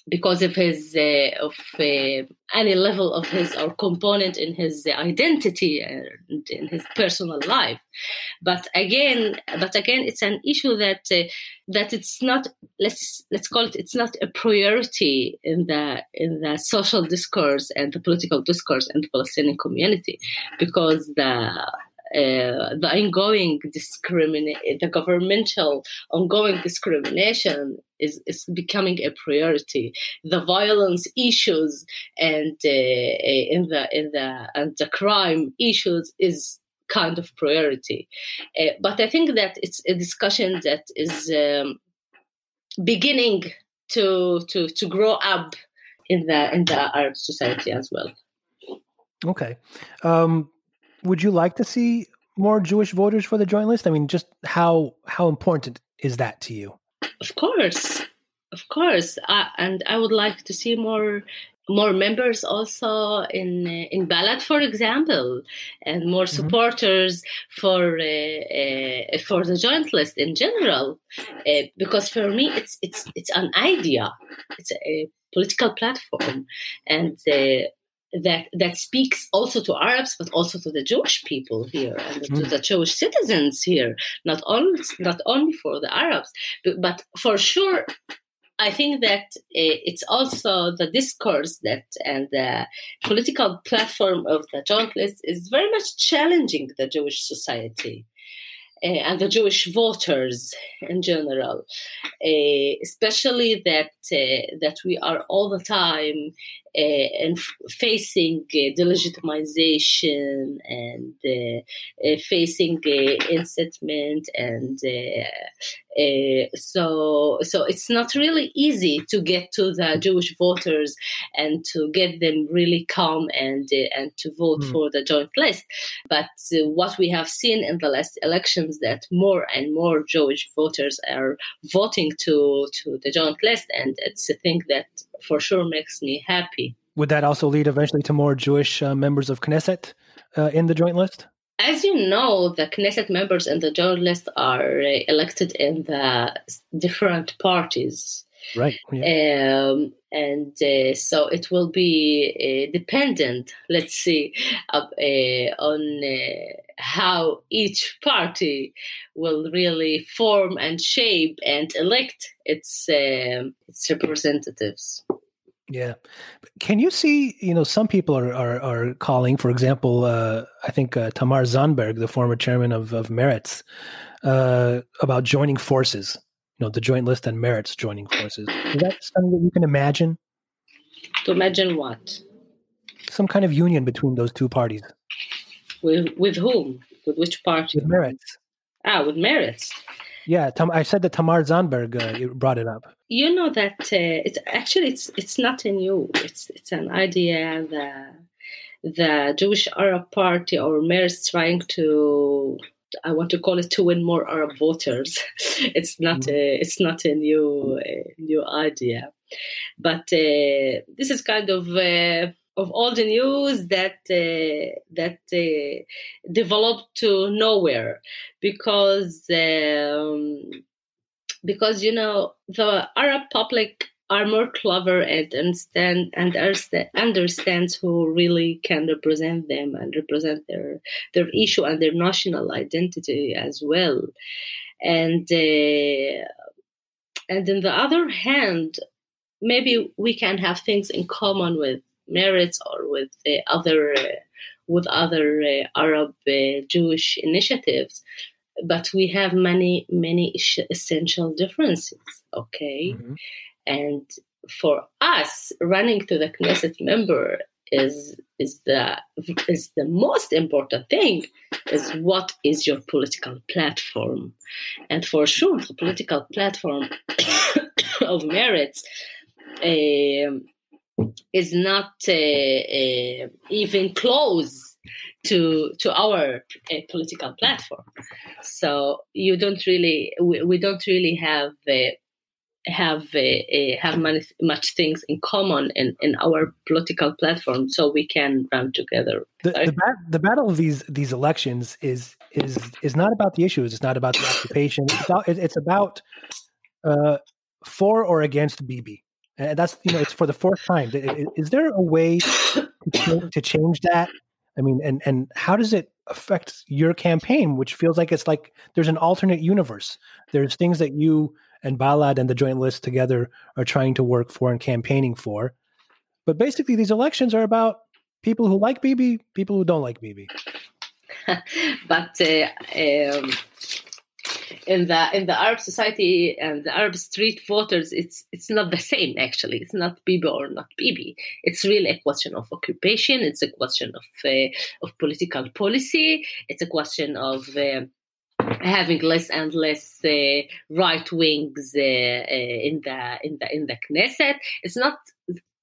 [0.09, 2.23] because of his uh, of uh,
[2.53, 7.81] any level of his or component in his identity and in his personal life
[8.41, 11.23] but again but again it's an issue that uh,
[11.67, 12.47] that it's not
[12.79, 17.93] let's let's call it it's not a priority in the in the social discourse and
[17.93, 20.19] the political discourse in the palestinian community
[20.59, 21.31] because the
[22.15, 29.91] uh, the ongoing discrimination, the governmental ongoing discrimination is, is becoming a priority.
[30.23, 31.85] The violence issues
[32.17, 36.59] and uh, in the in the and the crime issues is
[36.89, 38.07] kind of priority.
[38.57, 41.77] Uh, but I think that it's a discussion that is um,
[42.83, 43.43] beginning
[43.89, 45.55] to to to grow up
[46.09, 48.11] in the in the Arab society as well.
[49.25, 49.57] Okay.
[50.03, 50.49] Um,
[51.03, 53.87] would you like to see more Jewish voters for the joint list?
[53.87, 56.77] I mean, just how how important is that to you?
[57.21, 58.05] Of course,
[58.51, 61.23] Of course, uh, and I would like to see more
[61.69, 65.41] more members also in in Balad, for example,
[65.83, 66.35] and more mm-hmm.
[66.35, 70.99] supporters for uh, uh, for the joint list in general.
[71.47, 74.13] Uh, because for me, it's it's it's an idea,
[74.57, 76.45] it's a political platform,
[76.87, 77.67] and uh,
[78.23, 82.35] that that speaks also to Arabs, but also to the Jewish people here and mm.
[82.35, 83.95] to the Jewish citizens here.
[84.25, 86.31] Not only not only for the Arabs,
[86.63, 87.85] but, but for sure
[88.59, 92.65] I think that eh, it's also the discourse that and the
[93.03, 98.05] political platform of the joint list is very much challenging the Jewish society.
[98.83, 101.65] Uh, and the Jewish voters in general,
[102.23, 106.31] uh, especially that uh, that we are all the time
[106.77, 112.79] Uh, and facing uh, delegitimization and uh, facing
[113.31, 114.79] incitement and
[116.53, 120.95] so so it's not really easy to get to the Jewish voters
[121.33, 124.71] and to get them really calm and and to vote mm.
[124.71, 125.65] for the joint list.
[126.07, 130.99] But what we have seen in the last elections that more and more Jewish voters
[131.09, 131.37] are
[131.73, 134.85] voting to to the joint list, and it's a thing that
[135.23, 136.75] for sure makes me happy.
[136.95, 139.93] Would that also lead eventually to more Jewish uh, members of Knesset
[140.37, 141.27] uh, in the joint list?
[141.59, 146.39] As you know, the Knesset members in the joint list are uh, elected in the
[146.77, 148.25] different parties.
[148.55, 148.79] Right.
[148.91, 149.69] Yeah.
[149.69, 154.33] Um, and uh, so it will be uh, dependent, let's see,
[154.73, 154.85] uh,
[155.59, 156.01] on
[156.77, 158.73] how each party
[159.15, 165.03] will really form and shape and elect its um, its representatives.
[165.69, 165.95] Yeah.
[166.61, 170.71] Can you see, you know, some people are, are, are calling, for example, uh, I
[170.71, 173.63] think uh, Tamar Zandberg, the former chairman of, of Meretz,
[174.23, 176.17] uh, about joining forces,
[176.57, 178.47] you know, the joint list and Meretz joining forces.
[178.47, 180.17] Is that something that you can imagine?
[181.25, 182.19] To imagine what?
[183.09, 184.81] Some kind of union between those two parties.
[185.83, 186.79] With, with whom?
[187.05, 187.79] With which party?
[187.79, 188.37] With Meretz.
[188.85, 189.71] Ah, with Meretz.
[190.25, 192.83] Yeah, Tam- I said that Tamar Zandberg uh, brought it up.
[193.07, 196.09] You know that uh, it's actually it's it's not a new.
[196.15, 198.15] It's it's an idea that
[198.83, 202.57] the Jewish Arab Party or Meretz trying to
[203.03, 205.19] I want to call it to win more Arab voters.
[205.59, 206.35] it's not mm-hmm.
[206.35, 209.11] a it's not a new a new idea,
[209.77, 215.83] but uh, this is kind of uh, of all the news that uh, that uh,
[216.31, 218.01] developed to nowhere
[218.41, 220.41] because um,
[221.45, 226.35] because you know the Arab public are more clever and understand and
[226.95, 230.79] understands who really can represent them and represent their
[231.13, 234.01] their issue and their national identity as well
[234.81, 236.25] and uh,
[237.29, 238.79] and on the other hand
[239.41, 244.03] maybe we can have things in common with Meretz or with uh, other uh,
[244.67, 246.13] with other uh, Arab
[246.67, 248.03] Jewish initiatives,
[248.65, 250.33] but we have many many
[250.69, 251.99] essential differences.
[252.33, 253.13] Okay, mm-hmm.
[253.67, 254.09] And
[254.49, 257.39] for us, running to the Knesset member
[257.71, 258.97] is is the
[259.49, 261.25] is the most important thing
[261.71, 264.33] is what is your political platform
[264.89, 266.83] and for sure the political platform
[268.01, 268.83] of Meretz
[269.63, 270.45] um,
[271.33, 274.77] is not uh, uh, even close
[275.25, 277.83] to to our uh, political platform.
[278.41, 281.91] So you don't really we, we don't really have uh,
[282.67, 288.07] have uh, have many, much things in common in, in our political platform, so we
[288.07, 289.25] can run together.
[289.43, 293.43] The, the, bat- the, battle of these these elections is is is not about the
[293.43, 293.73] issues.
[293.73, 294.85] It's not about the occupation.
[294.85, 296.01] It's about, it's about
[296.83, 297.17] uh,
[297.65, 299.03] for or against Bibi.
[299.37, 300.91] And that's you know it's for the fourth time.
[301.35, 304.09] Is there a way to change, to change that?
[304.57, 308.53] I mean, and and how does it affect your campaign, which feels like it's like
[308.75, 309.97] there's an alternate universe.
[310.31, 314.31] There's things that you and Balad and the Joint List together are trying to work
[314.31, 315.53] for and campaigning for.
[316.25, 317.79] But basically, these elections are about
[318.23, 320.27] people who like Bibi, people who don't like Bibi.
[321.87, 323.31] but uh, um,
[324.65, 328.77] in the in the Arab society and the Arab street voters, it's it's not the
[328.77, 329.57] same actually.
[329.57, 331.15] It's not Bibi or not Bibi.
[331.43, 333.21] It's really a question of occupation.
[333.21, 334.49] It's a question of uh,
[334.83, 336.25] of political policy.
[336.49, 337.81] It's a question of uh,
[338.61, 343.77] having less and less uh, right wings uh, uh, in the in the in the
[343.89, 344.35] Knesset.
[344.63, 344.97] It's not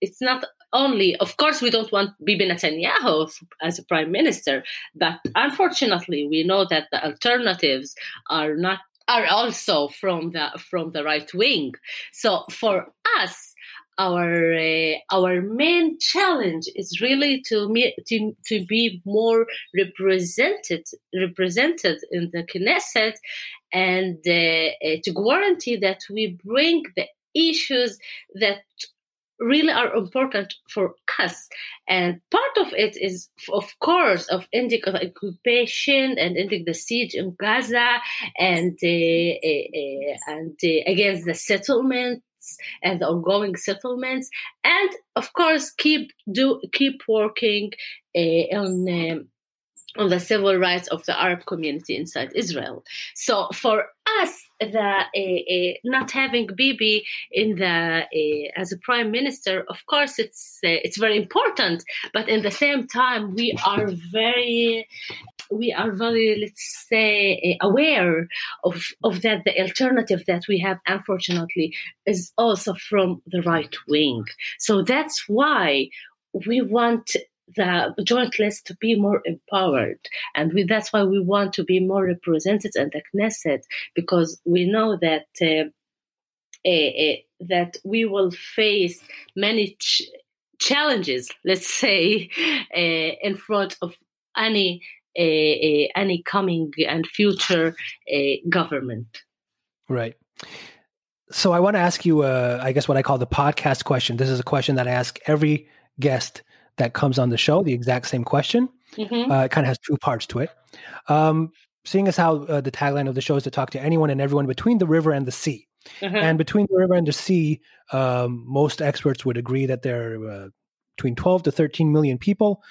[0.00, 3.32] it's not only, of course, we don't want Bibi Netanyahu
[3.62, 4.64] as a prime minister,
[4.94, 7.94] but unfortunately, we know that the alternatives
[8.28, 11.74] are not are also from the from the right wing.
[12.12, 12.86] So for
[13.20, 13.53] us,
[13.98, 20.84] our uh, our main challenge is really to, me, to to be more represented
[21.14, 23.14] represented in the Knesset
[23.72, 27.98] and uh, uh, to guarantee that we bring the issues
[28.34, 28.62] that
[29.40, 31.48] really are important for us.
[31.88, 37.14] And part of it is, of course, of ending the occupation and ending the siege
[37.14, 37.98] in Gaza
[38.38, 41.34] and uh, uh, uh, and against the
[42.44, 44.30] settlements and the ongoing settlements,
[44.64, 47.72] and of course keep do keep working
[48.16, 48.88] uh, on.
[48.88, 49.28] Um,
[49.96, 52.82] on the civil rights of the Arab community inside Israel.
[53.14, 53.84] So for
[54.20, 55.20] us, the uh,
[55.54, 60.98] uh, not having Bibi in the uh, as a prime minister, of course, it's it's
[60.98, 61.84] very important.
[62.12, 64.88] But in the same time, we are very
[65.50, 68.26] we are very let's say uh, aware
[68.64, 71.74] of of that the alternative that we have unfortunately
[72.06, 74.24] is also from the right wing
[74.58, 75.88] so that's why
[76.46, 77.16] we want
[77.56, 79.98] the joint list to be more empowered.
[80.34, 83.62] And we, that's why we want to be more represented in the Knesset,
[83.94, 85.68] because we know that uh,
[86.66, 89.00] uh, that we will face
[89.36, 90.02] many ch-
[90.58, 92.30] challenges, let's say,
[92.74, 92.78] uh,
[93.22, 93.94] in front of
[94.36, 94.82] any
[95.16, 97.74] any coming and future
[98.48, 99.06] government.
[99.88, 100.14] Right.
[101.30, 104.16] So I want to ask you, uh, I guess, what I call the podcast question.
[104.16, 106.42] This is a question that I ask every guest
[106.76, 108.68] that comes on the show, the exact same question.
[108.96, 109.30] Mm-hmm.
[109.30, 110.50] Uh, it kind of has two parts to it.
[111.08, 111.52] Um,
[111.84, 114.20] seeing as how uh, the tagline of the show is to talk to anyone and
[114.20, 115.66] everyone between the river and the sea.
[116.00, 116.16] Mm-hmm.
[116.16, 117.60] And between the river and the sea,
[117.92, 120.48] um, most experts would agree that there are uh,
[120.96, 122.62] between 12 to 13 million people,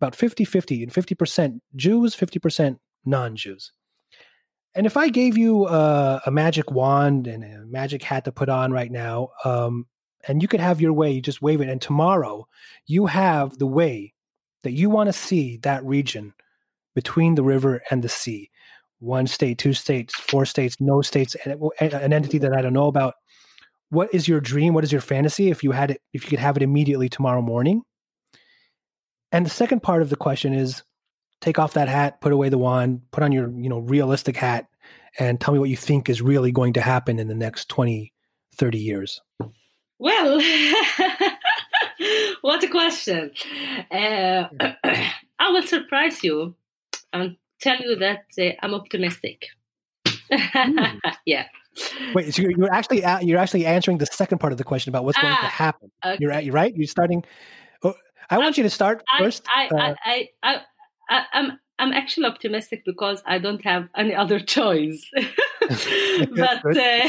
[0.00, 3.72] about 50 50, and 50% Jews, 50% non Jews.
[4.74, 8.50] And if I gave you uh, a magic wand and a magic hat to put
[8.50, 9.86] on right now, um,
[10.28, 12.46] and you could have your way, you just wave it, and tomorrow
[12.86, 14.12] you have the way
[14.64, 16.34] that you want to see that region
[16.94, 18.50] between the river and the sea.
[18.98, 22.88] One state, two states, four states, no states, and an entity that I don't know
[22.88, 23.14] about.
[23.90, 24.74] What is your dream?
[24.74, 27.40] What is your fantasy if you had it, if you could have it immediately tomorrow
[27.40, 27.82] morning?
[29.36, 30.82] And the second part of the question is
[31.42, 34.66] take off that hat, put away the wand, put on your, you know, realistic hat
[35.18, 38.14] and tell me what you think is really going to happen in the next 20,
[38.54, 39.20] 30 years.
[39.98, 40.38] Well,
[42.40, 43.30] what a question.
[43.90, 44.44] Uh,
[45.38, 46.54] I will surprise you
[47.12, 49.48] and tell you that uh, I'm optimistic.
[50.06, 51.00] mm.
[51.26, 51.44] yeah.
[52.14, 55.20] Wait, so you're, actually you're actually answering the second part of the question about what's
[55.20, 55.90] going to ah, happen.
[56.02, 56.16] Okay.
[56.20, 56.74] You're you're right.
[56.74, 57.22] You're starting.
[58.30, 59.46] I want I, you to start I, first.
[59.54, 60.60] I, uh, I, I,
[61.08, 65.08] I, I'm I'm actually optimistic because I don't have any other choice.
[66.36, 67.08] but uh,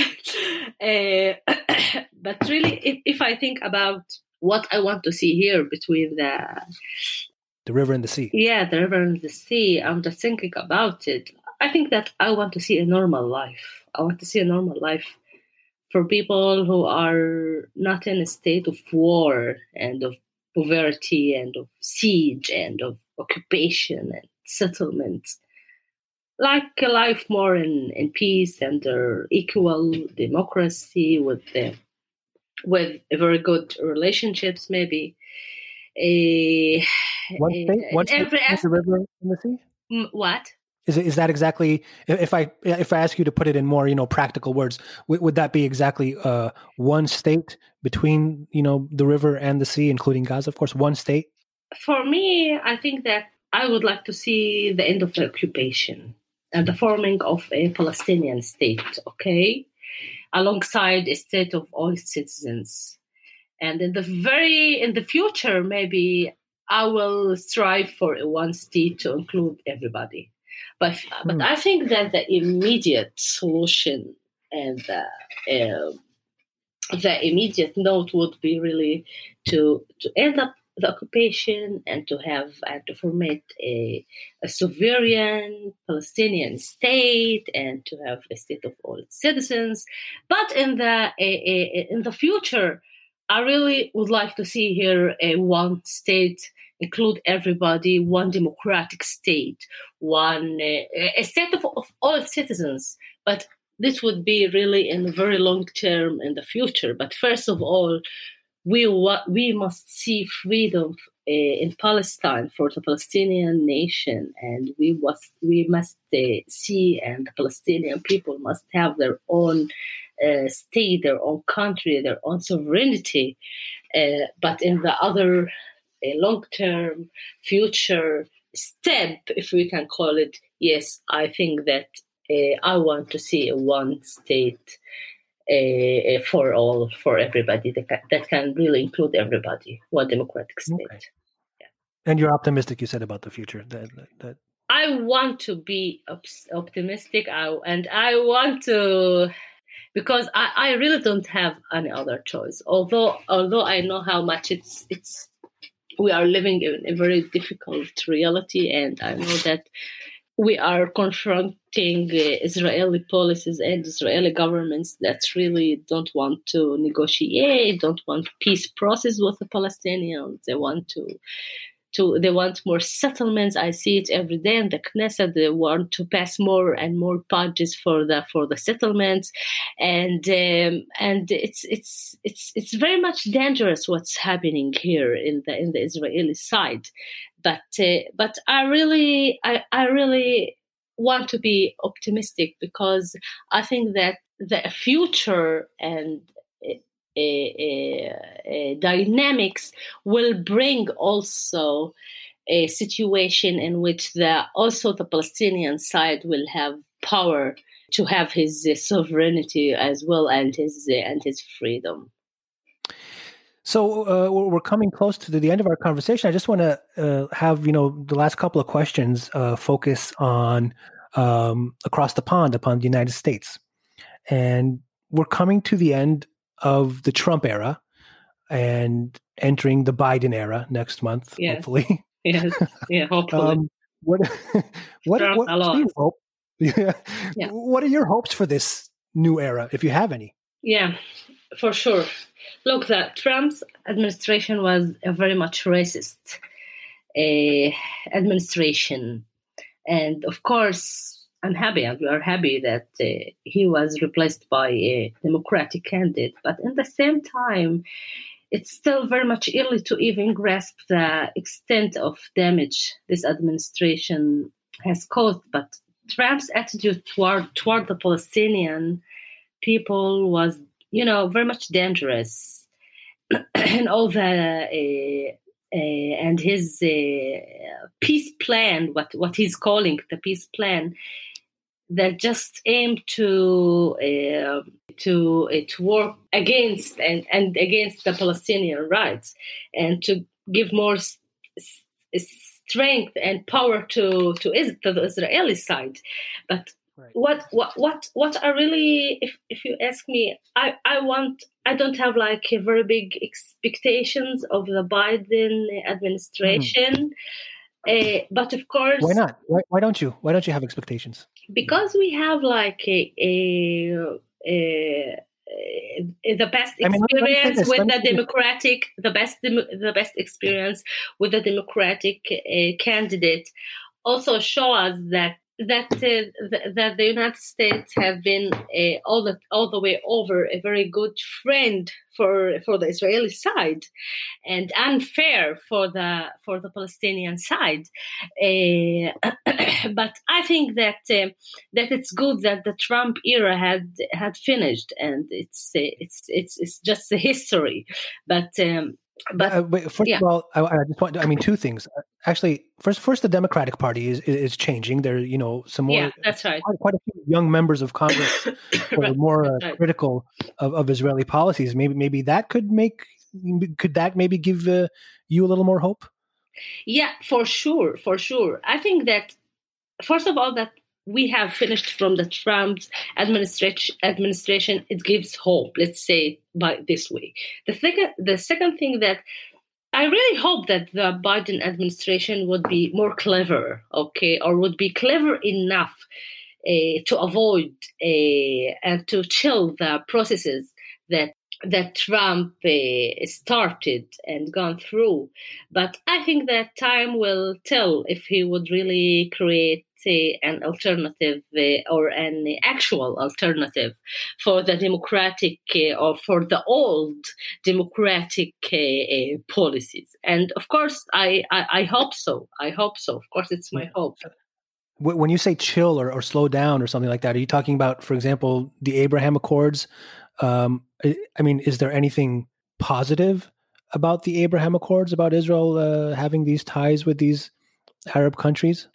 [0.81, 1.33] uh,
[2.21, 4.03] but really, if, if I think about
[4.39, 6.61] what I want to see here between the
[7.65, 11.07] the river and the sea, yeah, the river and the sea, I'm just thinking about
[11.07, 11.29] it.
[11.59, 13.83] I think that I want to see a normal life.
[13.95, 15.17] I want to see a normal life
[15.91, 20.15] for people who are not in a state of war and of
[20.57, 25.39] poverty and of siege and of occupation and settlements.
[26.39, 28.83] Like a life more in, in peace and
[29.31, 31.75] equal democracy with the,
[32.65, 35.15] with very good relationships maybe.
[35.99, 36.83] Uh,
[37.37, 40.07] one state, one state every, the river in the sea?
[40.11, 40.51] What
[40.87, 43.87] is is that exactly if I if I ask you to put it in more
[43.87, 48.87] you know practical words would, would that be exactly uh, one state between you know
[48.91, 51.27] the river and the sea including Gaza of course one state
[51.85, 56.15] for me I think that I would like to see the end of the occupation
[56.53, 59.65] and the forming of a Palestinian state, okay,
[60.33, 62.97] alongside a state of all its citizens.
[63.61, 66.35] And in the very in the future, maybe
[66.69, 70.31] I will strive for a one state to include everybody.
[70.79, 71.27] But hmm.
[71.27, 74.15] but I think that the immediate solution
[74.51, 75.03] and the
[75.51, 75.91] uh,
[76.97, 79.05] the immediate note would be really
[79.49, 84.05] to to end up the occupation and to have and to formate a,
[84.43, 89.85] a sovereign Palestinian state and to have a state of all its citizens.
[90.29, 92.81] But in the a, a, in the future,
[93.29, 99.65] I really would like to see here a one state include everybody, one democratic state,
[99.99, 102.97] one uh, a state of, of all citizens.
[103.25, 103.47] But
[103.79, 106.93] this would be really in the very long term in the future.
[106.93, 108.01] But first of all,
[108.65, 108.87] we
[109.27, 110.95] we must see freedom
[111.27, 117.27] uh, in Palestine for the Palestinian nation, and we must we must uh, see, and
[117.27, 119.69] the Palestinian people must have their own
[120.25, 123.37] uh, state, their own country, their own sovereignty.
[123.95, 125.49] Uh, but in the other
[126.05, 127.09] uh, long-term
[127.43, 131.87] future step, if we can call it, yes, I think that
[132.29, 134.77] uh, I want to see a one state
[135.49, 140.87] uh, for all, for everybody that can, that can really include everybody, one democratic state.
[140.91, 140.99] Okay.
[141.61, 141.67] Yeah.
[142.05, 143.63] And you're optimistic, you said about the future.
[143.67, 143.89] That,
[144.19, 144.37] that...
[144.69, 146.03] I want to be
[146.53, 149.31] optimistic, I, and I want to
[149.93, 152.61] because I, I really don't have any other choice.
[152.67, 155.27] Although although I know how much it's it's
[155.99, 159.67] we are living in a very difficult reality, and I know that
[160.37, 167.81] we are confronting uh, Israeli policies and Israeli governments that really don't want to negotiate,
[167.81, 170.39] don't want peace process with the Palestinians.
[170.45, 171.07] They want to
[171.93, 173.55] to they want more settlements.
[173.55, 175.33] I see it every day in the Knesset.
[175.33, 179.31] They want to pass more and more budgets for the for the settlements,
[179.79, 185.57] and um, and it's it's it's it's very much dangerous what's happening here in the
[185.57, 186.87] in the Israeli side.
[187.43, 190.57] But uh, but I really I, I really
[190.97, 193.15] want to be optimistic because
[193.51, 196.21] I think that the future and
[198.79, 199.71] dynamics
[200.05, 201.93] will bring also
[202.49, 207.55] a situation in which the also the Palestinian side will have power
[207.91, 212.11] to have his uh, sovereignty as well and his uh, and his freedom.
[213.63, 216.29] So uh, we're coming close to the end of our conversation.
[216.29, 220.13] I just want to uh, have you know the last couple of questions uh, focus
[220.19, 220.73] on
[221.15, 223.59] um, across the pond upon the United States,
[224.29, 226.27] and we're coming to the end
[226.59, 227.79] of the Trump era
[228.49, 231.55] and entering the Biden era next month, yes.
[231.55, 232.03] hopefully.
[232.23, 232.51] Yes,
[232.89, 233.51] yeah, hopefully.
[233.51, 233.69] um,
[234.03, 234.19] what
[235.05, 236.15] what what, what, hope?
[236.59, 236.91] Yeah.
[237.37, 237.47] yeah.
[237.51, 240.35] what are your hopes for this new era, if you have any?
[240.61, 240.97] Yeah,
[241.57, 242.03] for sure.
[242.65, 246.17] Look, that Trump's administration was a very much racist
[247.17, 247.71] uh,
[248.13, 249.23] administration,
[249.87, 254.69] and of course, I'm happy and we are happy that uh, he was replaced by
[254.69, 256.33] a Democratic candidate.
[256.43, 257.83] But in the same time,
[258.51, 264.51] it's still very much early to even grasp the extent of damage this administration
[264.83, 265.41] has caused.
[265.51, 265.77] But
[266.09, 269.01] Trump's attitude toward toward the Palestinian
[269.61, 270.59] people was,
[270.91, 272.65] you know, very much dangerous,
[273.55, 275.35] and all the uh,
[275.71, 280.95] and his uh, peace plan, what what he's calling the peace plan,
[281.89, 284.61] that just aim to uh,
[284.97, 289.33] to uh, to work against and, and against the Palestinian rights
[289.73, 290.97] and to give more
[292.17, 295.97] strength and power to to, is- to the Israeli side,
[296.49, 296.69] but.
[296.97, 297.11] Right.
[297.13, 301.75] What what what what I really, if if you ask me, I I want I
[301.75, 306.93] don't have like very big expectations of the Biden administration.
[306.95, 307.11] Mm.
[307.87, 309.37] Uh, but of course, why not?
[309.45, 310.15] Why, why, don't you?
[310.21, 311.27] Why don't you have expectations?
[311.53, 315.17] Because we have like a, a, a,
[315.47, 320.83] a the best experience I mean, with the democratic, the best the best experience
[321.19, 323.49] with the democratic uh, candidate.
[324.03, 329.23] Also, show us that that uh, th- that the United States have been uh, all
[329.23, 333.85] the all the way over a very good friend for for the Israeli side,
[334.45, 337.85] and unfair for the for the Palestinian side.
[338.41, 339.11] Uh,
[339.93, 341.29] but I think that uh,
[341.73, 346.79] that it's good that the Trump era had had finished, and it's it's it's it's
[346.79, 347.85] just a history.
[348.27, 348.97] But um,
[349.33, 350.17] but uh, wait, first yeah.
[350.17, 351.17] of all, I, I, just want.
[351.17, 351.87] I mean, two things.
[352.25, 355.01] Actually, first, first, the Democratic Party is is changing.
[355.01, 355.97] There, you know, some more.
[355.97, 356.61] Yeah, that's right.
[356.61, 358.47] Quite, quite a few young members of Congress
[358.97, 359.09] right.
[359.09, 359.77] are more uh, right.
[359.77, 360.25] critical
[360.59, 361.75] of, of Israeli policies.
[361.75, 363.05] Maybe, maybe that could make.
[363.77, 364.87] Could that maybe give uh,
[365.27, 366.05] you a little more hope?
[366.85, 368.61] Yeah, for sure, for sure.
[368.63, 369.35] I think that
[370.03, 370.71] first of all, that
[371.07, 372.79] we have finished from the Trump
[373.17, 375.75] administration, it gives hope.
[375.77, 377.33] Let's say by this way.
[377.65, 379.19] The second, the second thing that
[379.93, 384.91] I really hope that the Biden administration would be more clever, okay, or would be
[384.91, 385.95] clever enough
[386.67, 390.73] uh, to avoid uh, and to chill the processes
[391.09, 391.33] that
[391.63, 395.29] that Trump uh, started and gone through.
[395.71, 401.41] But I think that time will tell if he would really create uh, an alternative
[401.57, 403.93] uh, or an actual alternative
[404.43, 407.25] for the democratic uh, or for the old
[407.65, 410.15] democratic uh, uh, policies.
[410.23, 412.47] And of course, I, I, I hope so.
[412.59, 413.15] I hope so.
[413.15, 414.17] Of course, it's my hope.
[414.99, 417.75] When you say chill or, or slow down or something like that, are you talking
[417.75, 419.87] about, for example, the Abraham Accords?
[420.39, 422.47] Um, I mean, is there anything
[422.79, 423.49] positive
[423.93, 427.51] about the Abraham Accords, about Israel uh, having these ties with these
[428.13, 428.87] Arab countries?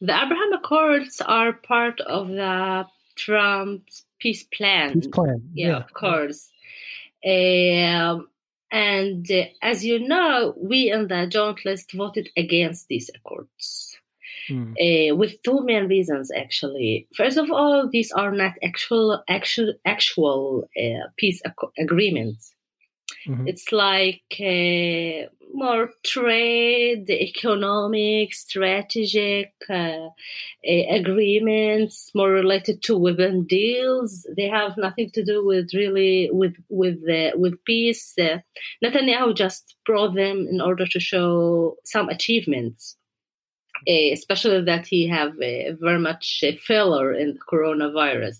[0.00, 2.86] The Abraham Accords are part of the
[3.16, 4.94] Trump's peace plan.
[4.94, 5.76] Peace plan, yeah, yeah.
[5.76, 6.50] of course.
[7.24, 8.28] Um,
[8.72, 13.89] and uh, as you know, we in the joint list voted against these accords.
[14.48, 14.72] Mm.
[14.80, 17.06] Uh, with two main reasons actually.
[17.16, 22.54] First of all, these are not actual actual actual uh, peace ac- agreements.
[23.26, 23.48] Mm-hmm.
[23.48, 30.08] It's like uh, more trade, economic, strategic uh,
[30.64, 34.26] agreements, more related to weapon deals.
[34.36, 38.14] They have nothing to do with really with with uh, with peace.
[38.18, 38.38] Uh,
[38.84, 42.96] Netanyahu just brought them in order to show some achievements.
[43.88, 48.38] Uh, especially that he have uh, very much uh, failure in coronavirus.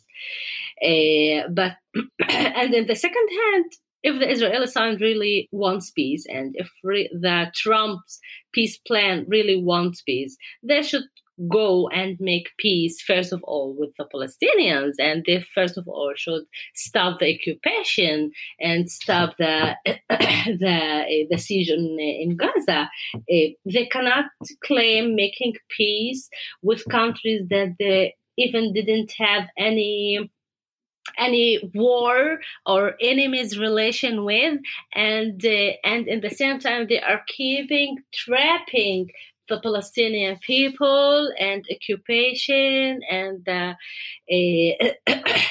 [1.55, 1.77] but
[2.29, 3.73] and in the second hand,
[4.03, 8.19] if the Israeli side really wants peace, and if re- the Trump's
[8.53, 11.05] peace plan really wants peace, they should
[11.49, 16.13] go and make peace first of all with the Palestinians, and they first of all
[16.17, 19.75] should stop the occupation and stop the
[20.09, 22.91] the, the siege in, in Gaza.
[23.31, 24.27] Eh, they cannot
[24.65, 26.29] claim making peace
[26.63, 30.31] with countries that they even didn't have any
[31.19, 34.59] any war or enemies relation with
[34.95, 39.11] and uh, and in the same time they are keeping trapping
[39.51, 43.75] the Palestinian people and occupation and uh,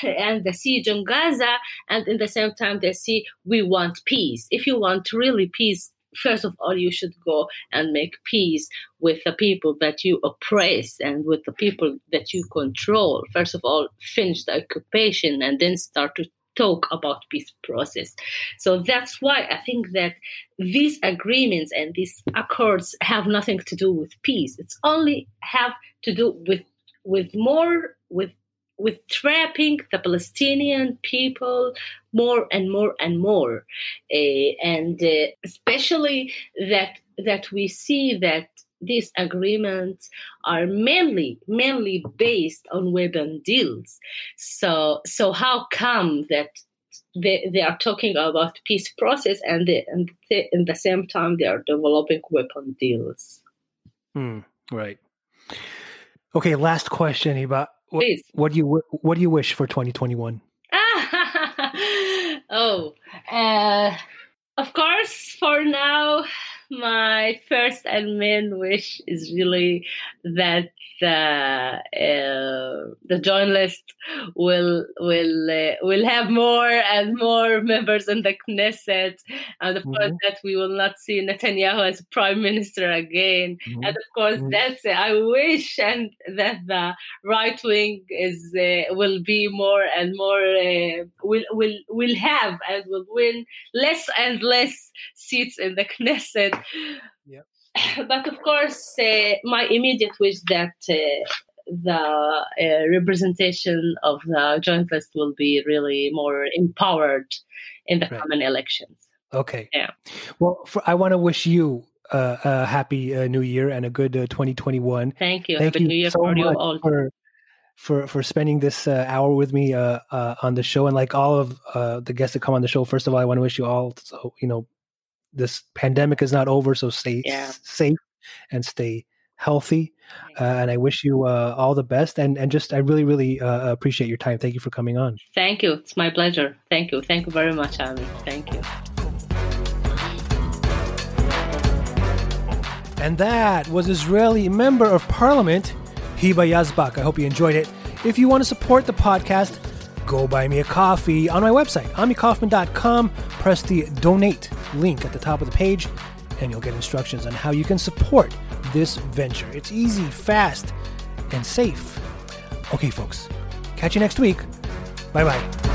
[0.03, 1.57] and the siege on Gaza,
[1.89, 4.47] and in the same time they see we want peace.
[4.49, 8.67] If you want really peace, first of all you should go and make peace
[8.99, 13.23] with the people that you oppress and with the people that you control.
[13.33, 16.25] First of all, finish the occupation and then start to
[16.55, 18.15] talk about peace process.
[18.57, 20.15] So that's why I think that
[20.57, 24.57] these agreements and these accords have nothing to do with peace.
[24.59, 25.73] It's only have
[26.03, 26.61] to do with
[27.03, 28.31] with more with
[28.77, 31.73] with trapping the Palestinian people
[32.13, 33.65] more and more and more,
[34.13, 36.33] uh, and uh, especially
[36.69, 38.49] that that we see that
[38.81, 40.09] these agreements
[40.45, 43.99] are mainly mainly based on weapon deals.
[44.37, 46.49] So so how come that
[47.15, 51.37] they, they are talking about peace process and they, and they, in the same time
[51.37, 53.41] they are developing weapon deals?
[54.13, 54.39] Hmm,
[54.71, 54.97] right.
[56.35, 57.67] Okay, last question, Hiba.
[57.89, 58.23] What, Please.
[58.33, 60.41] what do you what do you wish for 2021?
[62.51, 62.93] oh,
[63.31, 63.95] uh,
[64.57, 66.25] of course, for now,
[66.69, 69.85] my first and main wish is really
[70.23, 70.69] that
[71.01, 73.83] the uh, the joint list
[74.35, 79.17] will will uh, will have more and more members in the Knesset,
[79.61, 79.93] and of mm-hmm.
[79.93, 83.83] course that we will not see Netanyahu as prime minister again, mm-hmm.
[83.83, 84.49] and of course mm-hmm.
[84.49, 86.93] that's uh, I wish and that the
[87.23, 92.83] right wing is uh, will be more and more uh, will will will have and
[92.87, 96.58] will win less and less seats in the Knesset
[97.25, 97.41] yeah.
[98.07, 100.95] But of course, uh, my immediate wish that uh,
[101.67, 107.31] the uh, representation of the joint list will be really more empowered
[107.85, 108.21] in the right.
[108.21, 108.97] coming elections.
[109.33, 109.69] Okay.
[109.73, 109.91] Yeah.
[110.39, 113.89] Well, for, I want to wish you uh, a happy uh, new year and a
[113.89, 115.11] good uh, 2021.
[115.11, 115.57] Thank you.
[115.57, 116.79] Thank happy you new year so for much you all.
[116.79, 117.09] For,
[117.75, 121.13] for, for spending this uh, hour with me uh, uh, on the show and like
[121.13, 122.83] all of the guests that come on the show.
[122.85, 124.67] First of all, I want to wish you all, so, you know,
[125.33, 127.51] this pandemic is not over, so stay yeah.
[127.63, 127.97] safe
[128.51, 129.05] and stay
[129.35, 129.93] healthy.
[130.39, 132.19] Uh, and I wish you uh, all the best.
[132.19, 134.37] And and just I really really uh, appreciate your time.
[134.37, 135.17] Thank you for coming on.
[135.35, 135.73] Thank you.
[135.73, 136.57] It's my pleasure.
[136.69, 137.01] Thank you.
[137.01, 138.03] Thank you very much, Ami.
[138.25, 138.61] Thank you.
[143.01, 145.73] And that was Israeli Member of Parliament
[146.17, 146.97] Hiba Yazbak.
[146.97, 147.69] I hope you enjoyed it.
[148.03, 149.57] If you want to support the podcast,
[150.09, 153.09] go buy me a coffee on my website, amikaufman.com.
[153.09, 155.87] Press the donate link at the top of the page,
[156.41, 158.35] and you'll get instructions on how you can support
[158.73, 159.47] this venture.
[159.53, 160.73] It's easy, fast,
[161.31, 161.97] and safe.
[162.73, 163.29] Okay, folks,
[163.77, 164.39] catch you next week.
[165.13, 165.68] Bye bye.